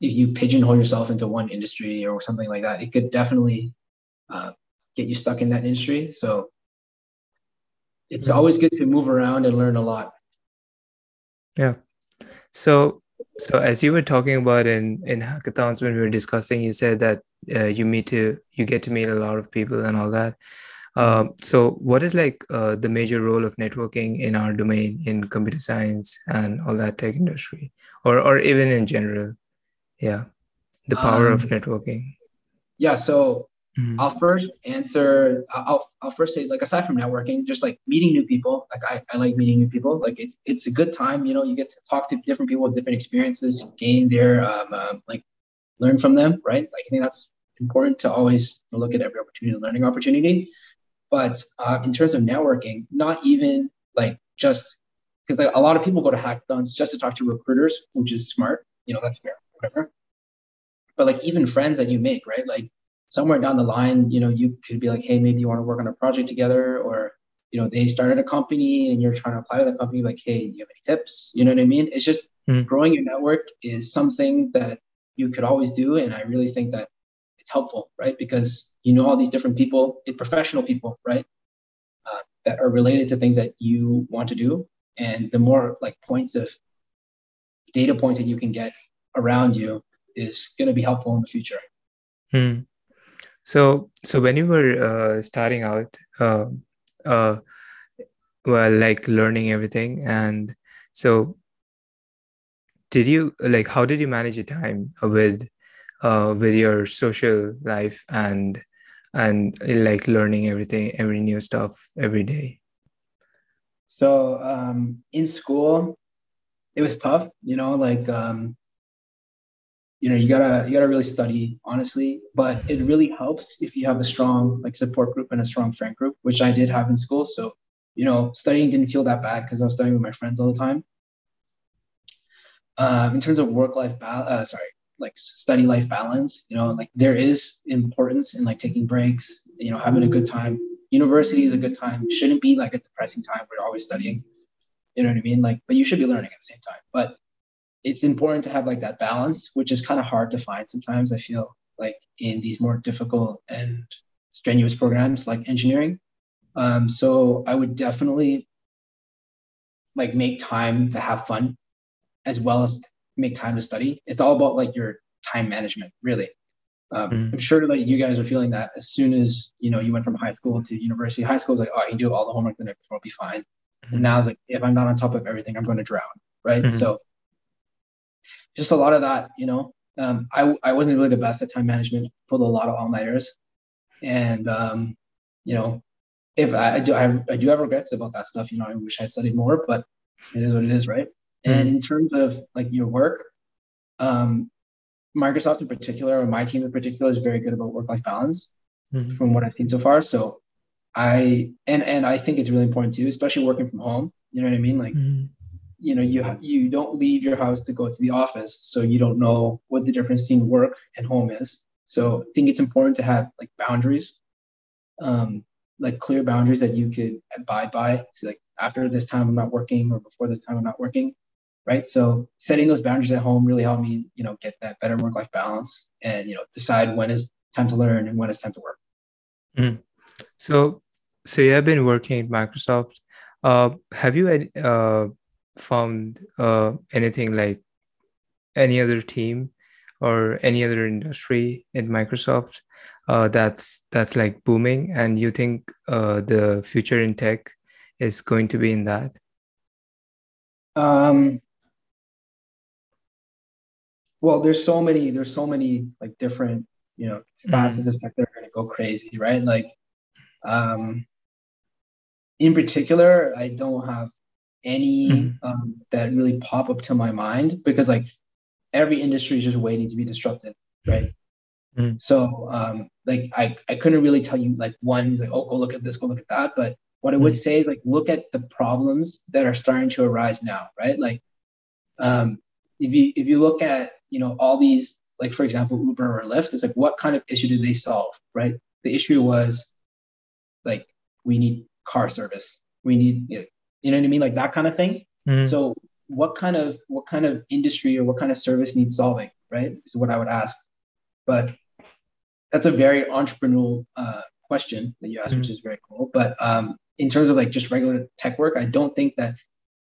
if 0.00 0.12
you 0.12 0.28
pigeonhole 0.28 0.76
yourself 0.76 1.10
into 1.10 1.28
one 1.28 1.48
industry 1.48 2.04
or 2.04 2.20
something 2.20 2.48
like 2.48 2.62
that, 2.62 2.82
it 2.82 2.92
could 2.92 3.10
definitely 3.10 3.72
uh, 4.28 4.50
get 4.96 5.06
you 5.06 5.14
stuck 5.14 5.40
in 5.40 5.50
that 5.50 5.64
industry. 5.64 6.10
So 6.10 6.50
it's 8.10 8.28
mm. 8.28 8.34
always 8.34 8.58
good 8.58 8.72
to 8.72 8.86
move 8.86 9.08
around 9.08 9.46
and 9.46 9.56
learn 9.56 9.76
a 9.76 9.80
lot. 9.82 10.12
Yeah. 11.58 11.74
So 12.52 13.02
so 13.38 13.58
as 13.58 13.82
you 13.82 13.92
were 13.92 14.02
talking 14.02 14.36
about 14.36 14.66
in 14.66 15.02
in 15.04 15.20
hackathons 15.20 15.82
when 15.82 15.94
we 15.94 16.00
were 16.00 16.08
discussing, 16.08 16.62
you 16.62 16.72
said 16.72 17.00
that 17.00 17.22
uh, 17.54 17.64
you 17.64 17.84
meet 17.84 18.06
to 18.06 18.38
you 18.52 18.64
get 18.64 18.82
to 18.84 18.90
meet 18.90 19.08
a 19.08 19.14
lot 19.14 19.38
of 19.38 19.50
people 19.50 19.84
and 19.84 19.96
all 19.96 20.10
that. 20.10 20.36
Um, 20.96 21.34
so, 21.40 21.72
what 21.72 22.02
is 22.02 22.14
like 22.14 22.44
uh, 22.50 22.74
the 22.74 22.88
major 22.88 23.20
role 23.20 23.44
of 23.44 23.54
networking 23.56 24.18
in 24.20 24.34
our 24.34 24.52
domain 24.52 25.00
in 25.06 25.28
computer 25.28 25.60
science 25.60 26.18
and 26.26 26.60
all 26.62 26.76
that 26.76 26.98
tech 26.98 27.14
industry, 27.14 27.72
or 28.04 28.18
or 28.18 28.38
even 28.38 28.68
in 28.68 28.86
general? 28.86 29.34
Yeah, 30.00 30.24
the 30.88 30.96
power 30.96 31.28
um, 31.28 31.34
of 31.34 31.42
networking. 31.42 32.16
Yeah. 32.78 32.96
So 32.96 33.48
mm-hmm. 33.78 34.00
I'll 34.00 34.10
first 34.10 34.46
answer. 34.64 35.44
I'll 35.52 35.88
I'll 36.02 36.10
first 36.10 36.34
say 36.34 36.46
like 36.46 36.62
aside 36.62 36.86
from 36.86 36.96
networking, 36.96 37.46
just 37.46 37.62
like 37.62 37.80
meeting 37.86 38.12
new 38.12 38.24
people. 38.24 38.66
Like 38.72 38.82
I, 38.90 39.02
I 39.12 39.16
like 39.18 39.36
meeting 39.36 39.60
new 39.60 39.68
people. 39.68 39.98
Like 39.98 40.18
it's 40.18 40.36
it's 40.44 40.66
a 40.66 40.70
good 40.70 40.92
time. 40.92 41.24
You 41.26 41.34
know, 41.34 41.44
you 41.44 41.54
get 41.54 41.70
to 41.70 41.76
talk 41.88 42.08
to 42.10 42.16
different 42.26 42.48
people 42.48 42.64
with 42.64 42.74
different 42.74 42.96
experiences, 42.96 43.70
gain 43.78 44.08
their 44.08 44.44
um, 44.44 44.72
um 44.72 45.02
like 45.06 45.24
learn 45.78 45.98
from 45.98 46.14
them. 46.14 46.42
Right. 46.44 46.62
Like 46.62 46.84
I 46.86 46.90
think 46.90 47.02
that's 47.02 47.30
important 47.60 47.98
to 48.00 48.12
always 48.12 48.60
look 48.72 48.94
at 48.94 49.00
every 49.00 49.20
opportunity, 49.20 49.58
learning 49.58 49.84
opportunity. 49.84 50.50
But 51.10 51.42
uh, 51.58 51.80
in 51.84 51.92
terms 51.92 52.14
of 52.14 52.22
networking, 52.22 52.86
not 52.90 53.24
even 53.24 53.70
like 53.96 54.18
just 54.36 54.76
because 55.26 55.38
like, 55.38 55.54
a 55.54 55.60
lot 55.60 55.76
of 55.76 55.84
people 55.84 56.02
go 56.02 56.10
to 56.10 56.16
hackathons 56.16 56.72
just 56.72 56.92
to 56.92 56.98
talk 56.98 57.14
to 57.16 57.24
recruiters, 57.24 57.86
which 57.92 58.12
is 58.12 58.30
smart. 58.30 58.66
You 58.86 58.94
know, 58.94 59.00
that's 59.02 59.18
fair, 59.18 59.34
whatever. 59.52 59.90
But 60.96 61.06
like 61.06 61.22
even 61.24 61.46
friends 61.46 61.78
that 61.78 61.88
you 61.88 61.98
make, 61.98 62.26
right? 62.26 62.46
Like 62.46 62.70
somewhere 63.08 63.38
down 63.38 63.56
the 63.56 63.62
line, 63.62 64.10
you 64.10 64.20
know, 64.20 64.28
you 64.28 64.56
could 64.66 64.80
be 64.80 64.88
like, 64.88 65.02
hey, 65.02 65.18
maybe 65.18 65.40
you 65.40 65.48
want 65.48 65.58
to 65.58 65.62
work 65.62 65.80
on 65.80 65.86
a 65.86 65.92
project 65.92 66.28
together, 66.28 66.78
or 66.78 67.12
you 67.50 67.60
know, 67.60 67.68
they 67.68 67.86
started 67.86 68.18
a 68.18 68.24
company 68.24 68.92
and 68.92 69.00
you're 69.00 69.14
trying 69.14 69.34
to 69.34 69.40
apply 69.40 69.58
to 69.58 69.64
the 69.64 69.76
company. 69.76 70.02
Like, 70.02 70.20
hey, 70.24 70.48
do 70.48 70.56
you 70.56 70.62
have 70.62 70.68
any 70.70 70.96
tips? 70.96 71.32
You 71.34 71.44
know 71.44 71.52
what 71.52 71.60
I 71.60 71.64
mean? 71.64 71.88
It's 71.92 72.04
just 72.04 72.20
mm-hmm. 72.48 72.62
growing 72.62 72.92
your 72.92 73.04
network 73.04 73.48
is 73.62 73.92
something 73.92 74.50
that 74.52 74.80
you 75.16 75.30
could 75.30 75.44
always 75.44 75.72
do, 75.72 75.96
and 75.96 76.14
I 76.14 76.20
really 76.22 76.50
think 76.50 76.72
that 76.72 76.88
it's 77.38 77.50
helpful, 77.50 77.90
right? 77.98 78.16
Because 78.18 78.72
you 78.82 78.92
know 78.92 79.06
all 79.06 79.16
these 79.16 79.30
different 79.30 79.56
people, 79.56 80.02
professional 80.16 80.62
people, 80.62 80.98
right, 81.06 81.24
uh, 82.06 82.18
that 82.44 82.60
are 82.60 82.70
related 82.70 83.08
to 83.08 83.16
things 83.16 83.36
that 83.36 83.54
you 83.58 84.06
want 84.10 84.28
to 84.28 84.34
do, 84.34 84.68
and 84.96 85.30
the 85.32 85.38
more 85.38 85.78
like 85.80 85.96
points 86.06 86.34
of 86.34 86.50
data 87.72 87.94
points 87.94 88.18
that 88.18 88.26
you 88.26 88.36
can 88.36 88.52
get 88.52 88.72
around 89.16 89.56
you 89.56 89.82
is 90.14 90.54
going 90.58 90.68
to 90.68 90.74
be 90.74 90.82
helpful 90.82 91.14
in 91.14 91.20
the 91.20 91.26
future. 91.26 91.60
Hmm. 92.32 92.60
So, 93.48 93.88
so 94.04 94.20
when 94.20 94.36
you 94.36 94.46
were 94.46 94.76
uh, 94.76 95.22
starting 95.22 95.62
out, 95.62 95.96
uh, 96.20 96.48
uh, 97.06 97.36
well, 98.44 98.72
like 98.72 99.08
learning 99.08 99.52
everything, 99.52 100.04
and 100.06 100.54
so 100.92 101.38
did 102.90 103.06
you 103.06 103.34
like 103.40 103.66
how 103.66 103.86
did 103.86 104.00
you 104.00 104.06
manage 104.06 104.36
your 104.36 104.44
time 104.44 104.92
with 105.00 105.48
uh, 106.02 106.34
with 106.36 106.54
your 106.54 106.84
social 106.84 107.54
life 107.62 108.04
and 108.10 108.62
and 109.14 109.56
like 109.66 110.06
learning 110.06 110.50
everything 110.50 110.92
every 111.00 111.20
new 111.20 111.40
stuff 111.40 111.72
every 111.96 112.24
day? 112.24 112.60
So 113.86 114.42
um, 114.42 115.02
in 115.14 115.26
school 115.26 115.96
it 116.76 116.82
was 116.82 116.98
tough 116.98 117.30
you 117.42 117.56
know 117.56 117.76
like 117.76 118.10
um, 118.10 118.58
you 120.00 120.08
know 120.08 120.14
you 120.14 120.28
gotta 120.28 120.66
you 120.66 120.72
gotta 120.72 120.88
really 120.88 121.02
study 121.02 121.58
honestly. 121.64 122.20
But 122.34 122.68
it 122.70 122.82
really 122.84 123.10
helps 123.10 123.56
if 123.60 123.76
you 123.76 123.86
have 123.86 124.00
a 124.00 124.04
strong 124.04 124.60
like 124.62 124.76
support 124.76 125.14
group 125.14 125.28
and 125.32 125.40
a 125.40 125.44
strong 125.44 125.72
friend 125.72 125.94
group 125.96 126.16
which 126.22 126.40
i 126.40 126.50
did 126.50 126.70
have 126.70 126.88
in 126.88 126.96
school. 126.96 127.24
So 127.24 127.54
you 127.94 128.04
know 128.04 128.30
studying 128.32 128.70
didn't 128.70 128.88
feel 128.88 129.04
that 129.04 129.22
bad 129.22 129.44
because 129.44 129.60
i 129.60 129.64
was 129.64 129.74
studying 129.74 129.94
with 129.94 130.02
my 130.02 130.12
friends 130.12 130.40
all 130.40 130.52
the 130.52 130.58
time. 130.58 130.84
Um, 132.76 133.14
in 133.16 133.20
terms 133.20 133.38
of 133.40 133.48
work 133.48 133.74
life 133.74 133.98
balance 133.98 134.30
uh, 134.30 134.44
sorry 134.44 134.68
like 135.00 135.12
study 135.16 135.62
life 135.62 135.88
balance 135.88 136.44
you 136.48 136.56
know 136.56 136.72
like 136.72 136.90
there 136.94 137.14
is 137.14 137.58
importance 137.66 138.34
in 138.36 138.44
like 138.44 138.58
taking 138.58 138.86
breaks 138.86 139.40
you 139.58 139.70
know 139.70 139.78
having 139.78 140.02
a 140.02 140.08
good 140.08 140.26
time. 140.26 140.58
University 140.90 141.44
is 141.44 141.52
a 141.52 141.58
good 141.58 141.76
time. 141.78 142.10
Shouldn't 142.10 142.40
be 142.40 142.56
like 142.56 142.72
a 142.72 142.78
depressing 142.78 143.22
time 143.22 143.40
where 143.46 143.58
you're 143.58 143.66
always 143.66 143.84
studying. 143.84 144.24
You 144.94 145.02
know 145.02 145.10
what 145.10 145.18
i 145.18 145.20
mean? 145.20 145.42
Like 145.42 145.60
but 145.66 145.76
you 145.76 145.84
should 145.84 145.98
be 145.98 146.06
learning 146.06 146.30
at 146.32 146.40
the 146.40 146.48
same 146.52 146.60
time. 146.66 146.80
But 146.92 147.16
it's 147.84 148.04
important 148.04 148.44
to 148.44 148.50
have 148.50 148.66
like 148.66 148.80
that 148.80 148.98
balance, 148.98 149.50
which 149.54 149.72
is 149.72 149.84
kind 149.84 150.00
of 150.00 150.06
hard 150.06 150.30
to 150.32 150.38
find 150.38 150.68
sometimes. 150.68 151.12
I 151.12 151.18
feel 151.18 151.56
like 151.78 151.96
in 152.18 152.40
these 152.40 152.60
more 152.60 152.78
difficult 152.78 153.42
and 153.48 153.84
strenuous 154.32 154.74
programs 154.74 155.26
like 155.26 155.48
engineering. 155.48 155.98
Um, 156.56 156.88
so 156.88 157.44
I 157.46 157.54
would 157.54 157.76
definitely 157.76 158.48
like 159.94 160.14
make 160.14 160.38
time 160.38 160.90
to 160.90 161.00
have 161.00 161.26
fun 161.26 161.56
as 162.26 162.40
well 162.40 162.62
as 162.62 162.80
make 163.16 163.34
time 163.34 163.56
to 163.56 163.62
study. 163.62 164.02
It's 164.06 164.20
all 164.20 164.36
about 164.36 164.56
like 164.56 164.74
your 164.74 164.96
time 165.24 165.48
management, 165.48 165.92
really. 166.02 166.28
Um, 166.90 167.10
mm. 167.10 167.32
I'm 167.32 167.38
sure 167.38 167.66
that 167.66 167.80
you 167.80 167.98
guys 167.98 168.18
are 168.18 168.24
feeling 168.24 168.50
that 168.50 168.70
as 168.76 168.90
soon 168.90 169.12
as 169.12 169.52
you 169.58 169.70
know 169.70 169.80
you 169.80 169.92
went 169.92 170.04
from 170.04 170.14
high 170.14 170.34
school 170.34 170.62
to 170.62 170.82
university. 170.82 171.22
High 171.22 171.36
school 171.36 171.54
is 171.54 171.60
like, 171.60 171.70
oh, 171.74 171.80
I 171.80 171.88
can 171.88 171.98
do 171.98 172.12
all 172.12 172.26
the 172.26 172.32
homework 172.32 172.56
the 172.56 172.64
night 172.64 172.76
before, 172.82 172.96
I'll 172.96 173.00
be 173.02 173.10
fine. 173.10 173.40
Mm. 173.86 173.92
And 173.92 174.02
now 174.02 174.18
it's 174.18 174.26
like, 174.26 174.38
if 174.48 174.62
I'm 174.62 174.74
not 174.74 174.86
on 174.86 174.96
top 174.96 175.14
of 175.14 175.26
everything, 175.26 175.56
I'm 175.56 175.64
going 175.64 175.78
to 175.78 175.84
drown, 175.84 176.02
right? 176.44 176.62
Mm-hmm. 176.62 176.78
So 176.78 176.98
just 178.56 178.70
a 178.70 178.76
lot 178.76 178.92
of 178.92 179.02
that, 179.02 179.28
you 179.38 179.46
know. 179.46 179.72
Um, 179.98 180.28
I, 180.32 180.54
I 180.62 180.72
wasn't 180.74 180.96
really 180.96 181.08
the 181.08 181.16
best 181.16 181.42
at 181.42 181.52
time 181.52 181.66
management, 181.66 182.12
pulled 182.28 182.40
a 182.40 182.44
lot 182.44 182.68
of 182.68 182.76
all 182.76 182.88
nighters. 182.88 183.32
And, 184.02 184.48
um, 184.48 184.96
you 185.44 185.54
know, 185.54 185.82
if 186.36 186.54
I, 186.54 186.76
I, 186.76 186.80
do, 186.80 186.94
I, 186.94 187.20
I 187.28 187.36
do 187.36 187.48
have 187.48 187.58
regrets 187.58 187.92
about 187.92 188.12
that 188.12 188.26
stuff, 188.26 188.52
you 188.52 188.58
know, 188.58 188.66
I 188.68 188.74
wish 188.76 189.00
I 189.00 189.04
had 189.04 189.10
studied 189.10 189.34
more, 189.34 189.64
but 189.66 189.84
it 190.36 190.42
is 190.42 190.54
what 190.54 190.62
it 190.62 190.70
is, 190.70 190.86
right? 190.86 191.08
Mm-hmm. 191.08 191.50
And 191.50 191.68
in 191.68 191.80
terms 191.80 192.12
of 192.12 192.38
like 192.54 192.68
your 192.70 192.86
work, 192.86 193.24
um, 193.98 194.50
Microsoft 195.16 195.62
in 195.62 195.68
particular, 195.68 196.20
or 196.20 196.26
my 196.26 196.44
team 196.44 196.62
in 196.62 196.70
particular, 196.70 197.10
is 197.10 197.18
very 197.18 197.40
good 197.40 197.54
about 197.54 197.72
work-life 197.72 198.04
balance 198.04 198.52
mm-hmm. 198.94 199.16
from 199.16 199.34
what 199.34 199.42
I've 199.42 199.54
seen 199.54 199.68
so 199.68 199.78
far. 199.78 200.00
So 200.00 200.40
I 200.94 201.52
and 201.66 201.82
and 201.82 202.06
I 202.06 202.18
think 202.18 202.38
it's 202.38 202.50
really 202.50 202.64
important 202.64 202.94
too, 202.94 203.08
especially 203.08 203.44
working 203.44 203.68
from 203.68 203.80
home. 203.80 204.12
You 204.30 204.42
know 204.42 204.48
what 204.48 204.54
I 204.54 204.60
mean? 204.60 204.78
Like 204.78 204.94
mm-hmm 204.94 205.24
you 205.78 205.94
know 205.94 206.02
you 206.02 206.24
you 206.40 206.68
don't 206.68 206.96
leave 206.96 207.22
your 207.22 207.36
house 207.36 207.60
to 207.60 207.72
go 207.72 207.88
to 207.88 208.00
the 208.00 208.10
office 208.10 208.58
so 208.62 208.82
you 208.82 208.98
don't 208.98 209.18
know 209.18 209.60
what 209.68 209.84
the 209.84 209.92
difference 209.92 210.22
between 210.22 210.48
work 210.48 210.76
and 210.96 211.06
home 211.06 211.30
is. 211.30 211.64
So 211.86 212.22
i 212.22 212.30
think 212.34 212.48
it's 212.48 212.60
important 212.60 212.96
to 212.96 213.02
have 213.02 213.30
like 213.40 213.50
boundaries 213.58 214.20
um 215.00 215.44
like 215.78 215.98
clear 216.00 216.22
boundaries 216.22 216.60
that 216.60 216.74
you 216.74 216.90
could 216.90 217.22
abide 217.36 217.70
by 217.70 218.04
so 218.12 218.26
like 218.26 218.40
after 218.60 218.88
this 218.88 219.06
time 219.06 219.28
i'm 219.28 219.34
not 219.34 219.52
working 219.52 219.92
or 219.92 220.00
before 220.00 220.26
this 220.28 220.40
time 220.40 220.58
i'm 220.58 220.64
not 220.64 220.80
working 220.80 221.14
right? 221.68 221.84
So 221.84 222.26
setting 222.38 222.66
those 222.66 222.80
boundaries 222.80 223.12
at 223.12 223.22
home 223.22 223.44
really 223.44 223.62
helped 223.62 223.82
me 223.82 224.06
you 224.16 224.24
know 224.24 224.36
get 224.40 224.54
that 224.62 224.80
better 224.80 224.96
work 224.96 225.14
life 225.14 225.30
balance 225.32 225.90
and 226.02 226.26
you 226.28 226.34
know 226.34 226.44
decide 226.54 226.96
when 226.96 227.10
is 227.10 227.30
time 227.54 227.68
to 227.68 227.76
learn 227.76 228.08
and 228.08 228.16
when 228.16 228.30
it's 228.30 228.40
time 228.40 228.52
to 228.52 228.60
work. 228.60 228.78
Mm. 229.56 229.82
so 230.36 230.82
so 231.26 231.42
you 231.42 231.52
have 231.52 231.64
been 231.64 231.84
working 231.84 232.20
at 232.20 232.28
microsoft. 232.28 233.00
Uh, 233.42 233.70
have 233.92 234.16
you 234.16 234.50
uh, 234.56 235.06
found 235.58 236.20
uh, 236.38 236.72
anything 236.92 237.34
like 237.34 237.60
any 238.56 238.80
other 238.80 239.00
team 239.00 239.50
or 240.00 240.38
any 240.42 240.64
other 240.64 240.86
industry 240.86 241.66
in 241.74 241.88
Microsoft 241.88 242.60
uh, 243.08 243.28
that's 243.28 243.84
that's 243.90 244.16
like 244.16 244.44
booming, 244.44 244.92
and 244.92 245.18
you 245.18 245.30
think 245.30 245.72
uh, 245.88 246.20
the 246.20 246.62
future 246.62 247.00
in 247.00 247.14
tech 247.14 247.50
is 247.98 248.20
going 248.20 248.48
to 248.48 248.58
be 248.58 248.70
in 248.70 248.84
that? 248.84 249.12
Um, 250.76 251.40
well, 254.20 254.40
there's 254.40 254.62
so 254.62 254.82
many 254.82 255.10
there's 255.10 255.32
so 255.32 255.46
many 255.46 255.88
like 256.00 256.18
different 256.18 256.66
you 256.96 257.08
know 257.08 257.22
facets 257.50 257.88
mm-hmm. 257.88 257.96
of 257.96 258.00
tech 258.02 258.12
that 258.16 258.22
are 258.22 258.32
going 258.34 258.44
to 258.44 258.52
go 258.54 258.64
crazy, 258.66 259.16
right? 259.16 259.42
Like, 259.42 259.72
um, 260.44 261.06
in 262.38 262.52
particular, 262.52 263.32
I 263.36 263.48
don't 263.48 263.86
have 263.86 264.10
any 264.64 265.08
mm-hmm. 265.10 265.46
um, 265.46 265.76
that 265.90 266.12
really 266.12 266.38
pop 266.38 266.70
up 266.70 266.82
to 266.82 266.94
my 266.94 267.12
mind 267.12 267.62
because 267.64 267.88
like 267.88 268.06
every 268.72 269.00
industry 269.00 269.38
is 269.38 269.44
just 269.44 269.56
waiting 269.56 269.88
to 269.88 269.96
be 269.96 270.04
disrupted, 270.04 270.54
right? 270.86 271.04
Mm-hmm. 271.76 271.96
So 271.98 272.48
um, 272.50 272.90
like 273.06 273.30
I, 273.36 273.56
I 273.68 273.76
couldn't 273.76 274.02
really 274.02 274.20
tell 274.20 274.38
you 274.38 274.54
like 274.56 274.74
one 274.80 275.12
is 275.12 275.20
like 275.20 275.30
oh 275.32 275.44
go 275.46 275.56
look 275.56 275.74
at 275.74 275.84
this 275.84 275.96
go 275.96 276.06
look 276.06 276.18
at 276.18 276.28
that 276.28 276.52
but 276.56 276.76
what 277.00 277.14
I 277.14 277.16
would 277.16 277.32
mm-hmm. 277.32 277.38
say 277.38 277.58
is 277.58 277.66
like 277.66 277.80
look 277.84 278.08
at 278.08 278.24
the 278.32 278.40
problems 278.40 279.20
that 279.30 279.46
are 279.46 279.54
starting 279.54 279.88
to 279.90 280.04
arise 280.04 280.42
now 280.42 280.68
right 280.78 280.98
like 280.98 281.22
um, 281.98 282.38
if 282.80 282.92
you 282.92 283.12
if 283.14 283.28
you 283.28 283.40
look 283.40 283.62
at 283.62 283.92
you 284.10 284.18
know 284.18 284.36
all 284.38 284.58
these 284.58 284.94
like 285.20 285.32
for 285.32 285.44
example 285.44 285.78
Uber 285.78 286.20
or 286.20 286.24
Lyft 286.24 286.52
it's 286.52 286.62
like 286.62 286.74
what 286.74 286.98
kind 286.98 287.14
of 287.14 287.22
issue 287.28 287.48
did 287.48 287.62
they 287.62 287.74
solve 287.74 288.14
right 288.34 288.54
the 288.82 288.94
issue 288.94 289.22
was 289.22 289.66
like 290.64 290.86
we 291.24 291.38
need 291.38 291.66
car 291.86 292.08
service 292.08 292.60
we 292.84 292.96
need 292.96 293.26
you 293.28 293.38
know, 293.38 293.44
you 293.82 293.90
know 293.90 293.98
what 293.98 294.04
I 294.04 294.08
mean? 294.08 294.20
Like 294.20 294.34
that 294.34 294.52
kind 294.52 294.66
of 294.66 294.76
thing. 294.76 295.04
Mm-hmm. 295.28 295.46
So 295.46 295.74
what 296.08 296.34
kind 296.34 296.56
of 296.56 296.78
what 296.88 297.06
kind 297.06 297.24
of 297.24 297.44
industry 297.50 297.98
or 297.98 298.04
what 298.04 298.18
kind 298.18 298.32
of 298.32 298.38
service 298.38 298.74
needs 298.74 298.96
solving, 298.96 299.30
right? 299.50 299.76
Is 299.84 299.94
what 299.94 300.10
I 300.10 300.18
would 300.18 300.28
ask. 300.28 300.56
But 301.26 301.54
that's 302.50 302.66
a 302.66 302.72
very 302.72 303.04
entrepreneurial 303.04 303.84
uh, 303.96 304.22
question 304.42 304.96
that 305.00 305.08
you 305.08 305.20
asked, 305.20 305.30
mm-hmm. 305.30 305.40
which 305.40 305.50
is 305.50 305.60
very 305.60 305.78
cool. 305.86 306.10
But 306.12 306.34
um, 306.40 306.76
in 306.98 307.10
terms 307.10 307.28
of 307.28 307.36
like 307.36 307.50
just 307.50 307.70
regular 307.70 308.08
tech 308.16 308.38
work, 308.38 308.56
I 308.56 308.64
don't 308.64 308.96
think 308.96 309.14
that 309.16 309.34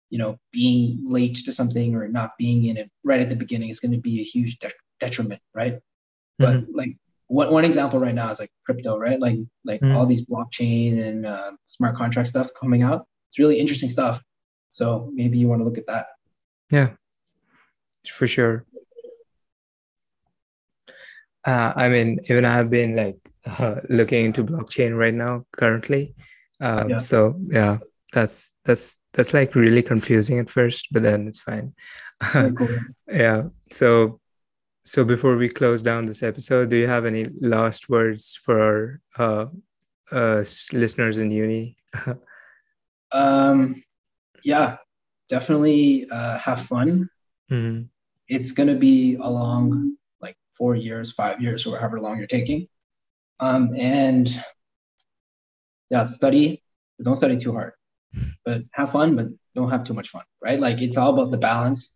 you 0.09 0.17
know 0.17 0.37
being 0.51 0.99
late 1.03 1.35
to 1.45 1.53
something 1.53 1.95
or 1.95 2.07
not 2.07 2.31
being 2.37 2.65
in 2.65 2.77
it 2.77 2.89
right 3.03 3.21
at 3.21 3.29
the 3.29 3.35
beginning 3.35 3.69
is 3.69 3.79
going 3.79 3.91
to 3.93 3.99
be 3.99 4.19
a 4.19 4.23
huge 4.23 4.57
de- 4.57 4.71
detriment, 4.99 5.41
right? 5.53 5.79
But 6.39 6.55
mm-hmm. 6.55 6.75
like 6.75 6.97
one, 7.27 7.51
one 7.51 7.65
example 7.65 7.99
right 7.99 8.15
now 8.15 8.29
is 8.29 8.39
like 8.39 8.51
crypto, 8.65 8.97
right? 8.97 9.19
Like 9.19 9.37
like 9.63 9.81
mm-hmm. 9.81 9.95
all 9.95 10.07
these 10.07 10.25
blockchain 10.25 11.07
and 11.07 11.25
uh, 11.25 11.51
smart 11.67 11.95
contract 11.95 12.29
stuff 12.29 12.49
coming 12.59 12.81
out 12.81 13.05
it's 13.35 13.39
really 13.39 13.59
interesting 13.59 13.89
stuff. 13.89 14.21
So 14.69 15.11
maybe 15.13 15.37
you 15.37 15.47
want 15.49 15.59
to 15.59 15.65
look 15.65 15.77
at 15.77 15.87
that. 15.87 16.07
Yeah, 16.71 16.91
for 18.07 18.27
sure. 18.27 18.65
Uh, 21.43 21.73
I 21.75 21.89
mean, 21.89 22.19
even 22.29 22.45
I've 22.45 22.69
been 22.69 22.95
like 22.95 23.17
uh, 23.45 23.75
looking 23.89 24.25
into 24.25 24.43
blockchain 24.43 24.97
right 24.97 25.13
now 25.13 25.45
currently. 25.51 26.15
Um, 26.61 26.89
yeah. 26.89 26.99
So 26.99 27.35
yeah, 27.49 27.79
that's 28.13 28.53
that's 28.63 28.97
that's 29.11 29.33
like 29.33 29.53
really 29.53 29.83
confusing 29.83 30.39
at 30.39 30.49
first, 30.49 30.87
but 30.91 31.03
then 31.03 31.27
it's 31.27 31.41
fine. 31.41 31.73
Yeah. 33.11 33.43
So 33.71 34.21
so 34.85 35.03
before 35.03 35.35
we 35.35 35.49
close 35.49 35.81
down 35.81 36.05
this 36.05 36.21
episode, 36.23 36.69
do 36.69 36.77
you 36.77 36.87
have 36.87 37.05
any 37.05 37.25
last 37.41 37.89
words 37.89 38.39
for 38.41 38.61
our 38.61 39.01
uh, 39.17 39.45
uh, 40.11 40.43
listeners 40.71 41.17
in 41.17 41.31
uni? 41.31 41.75
Um, 43.15 43.81
yeah, 44.43 44.77
definitely 45.29 46.07
uh, 46.11 46.37
have 46.37 46.61
fun. 46.61 47.09
Mm-hmm. 47.49 47.83
It's 48.27 48.51
going 48.51 48.67
to 48.69 48.75
be 48.75 49.15
a 49.15 49.29
long, 49.29 49.95
like 50.19 50.35
four 50.57 50.75
years, 50.75 51.13
five 51.13 51.41
years, 51.41 51.65
or 51.65 51.77
however 51.77 51.99
long 51.99 52.17
you're 52.17 52.27
taking. 52.27 52.67
Um, 53.39 53.71
and 53.77 54.29
yeah, 55.89 56.05
study, 56.05 56.61
but 56.97 57.05
don't 57.05 57.15
study 57.15 57.37
too 57.37 57.53
hard. 57.53 57.73
But 58.43 58.63
have 58.73 58.91
fun, 58.91 59.15
but 59.15 59.27
don't 59.55 59.69
have 59.69 59.83
too 59.83 59.93
much 59.93 60.09
fun, 60.09 60.23
right? 60.41 60.59
Like 60.59 60.81
it's 60.81 60.97
all 60.97 61.13
about 61.13 61.31
the 61.31 61.37
balance 61.37 61.95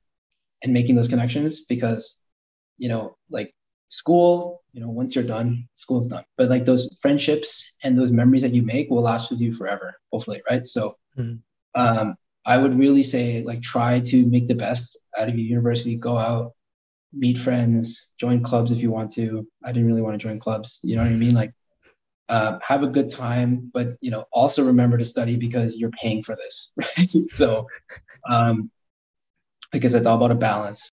and 0.63 0.73
making 0.73 0.95
those 0.95 1.08
connections 1.08 1.65
because, 1.65 2.19
you 2.77 2.89
know, 2.89 3.15
like 3.29 3.53
school, 3.89 4.63
you 4.73 4.82
know, 4.82 4.89
once 4.89 5.15
you're 5.15 5.23
done, 5.23 5.67
school's 5.73 6.08
done. 6.08 6.23
But 6.38 6.49
like 6.49 6.65
those 6.65 6.97
friendships 7.01 7.75
and 7.84 7.97
those 7.97 8.12
memories 8.12 8.41
that 8.41 8.53
you 8.53 8.63
make 8.63 8.89
will 8.89 9.01
last 9.01 9.32
with 9.32 9.41
you 9.41 9.53
forever, 9.53 9.95
hopefully, 10.12 10.41
right? 10.49 10.65
So 10.65 10.95
Mm-hmm. 11.17 11.80
Um, 11.80 12.15
I 12.45 12.58
would 12.58 12.78
really 12.78 13.04
say 13.04 13.43
like 13.43 13.62
try 13.62 14.00
to 14.00 14.26
make 14.28 14.48
the 14.48 14.56
best 14.56 14.98
out 15.17 15.30
of 15.30 15.36
your 15.36 15.45
university. 15.45 15.95
Go 15.95 16.17
out, 16.17 16.54
meet 17.13 17.38
friends, 17.38 18.10
join 18.19 18.43
clubs 18.43 18.72
if 18.72 18.82
you 18.82 18.91
want 18.91 19.12
to. 19.12 19.48
I 19.63 19.72
didn't 19.72 19.88
really 19.88 20.02
want 20.02 20.19
to 20.19 20.26
join 20.28 20.39
clubs. 20.39 20.80
You 20.84 20.95
know 20.95 21.04
what 21.04 21.12
I 21.12 21.15
mean? 21.15 21.36
Like 21.36 21.54
uh, 22.30 22.60
have 22.62 22.84
a 22.84 22.88
good 22.88 23.10
time, 23.10 23.69
but 23.74 23.95
you 24.02 24.12
know 24.12 24.26
also 24.32 24.63
remember 24.63 24.98
to 24.98 25.06
study 25.06 25.36
because 25.36 25.76
you're 25.76 25.91
paying 25.91 26.24
for 26.24 26.36
this, 26.36 26.72
right? 26.98 27.12
so 27.28 27.67
um, 28.30 28.69
because 29.72 29.93
it's 29.93 30.06
all 30.06 30.17
about 30.17 30.32
a 30.32 30.36
balance. 30.36 30.89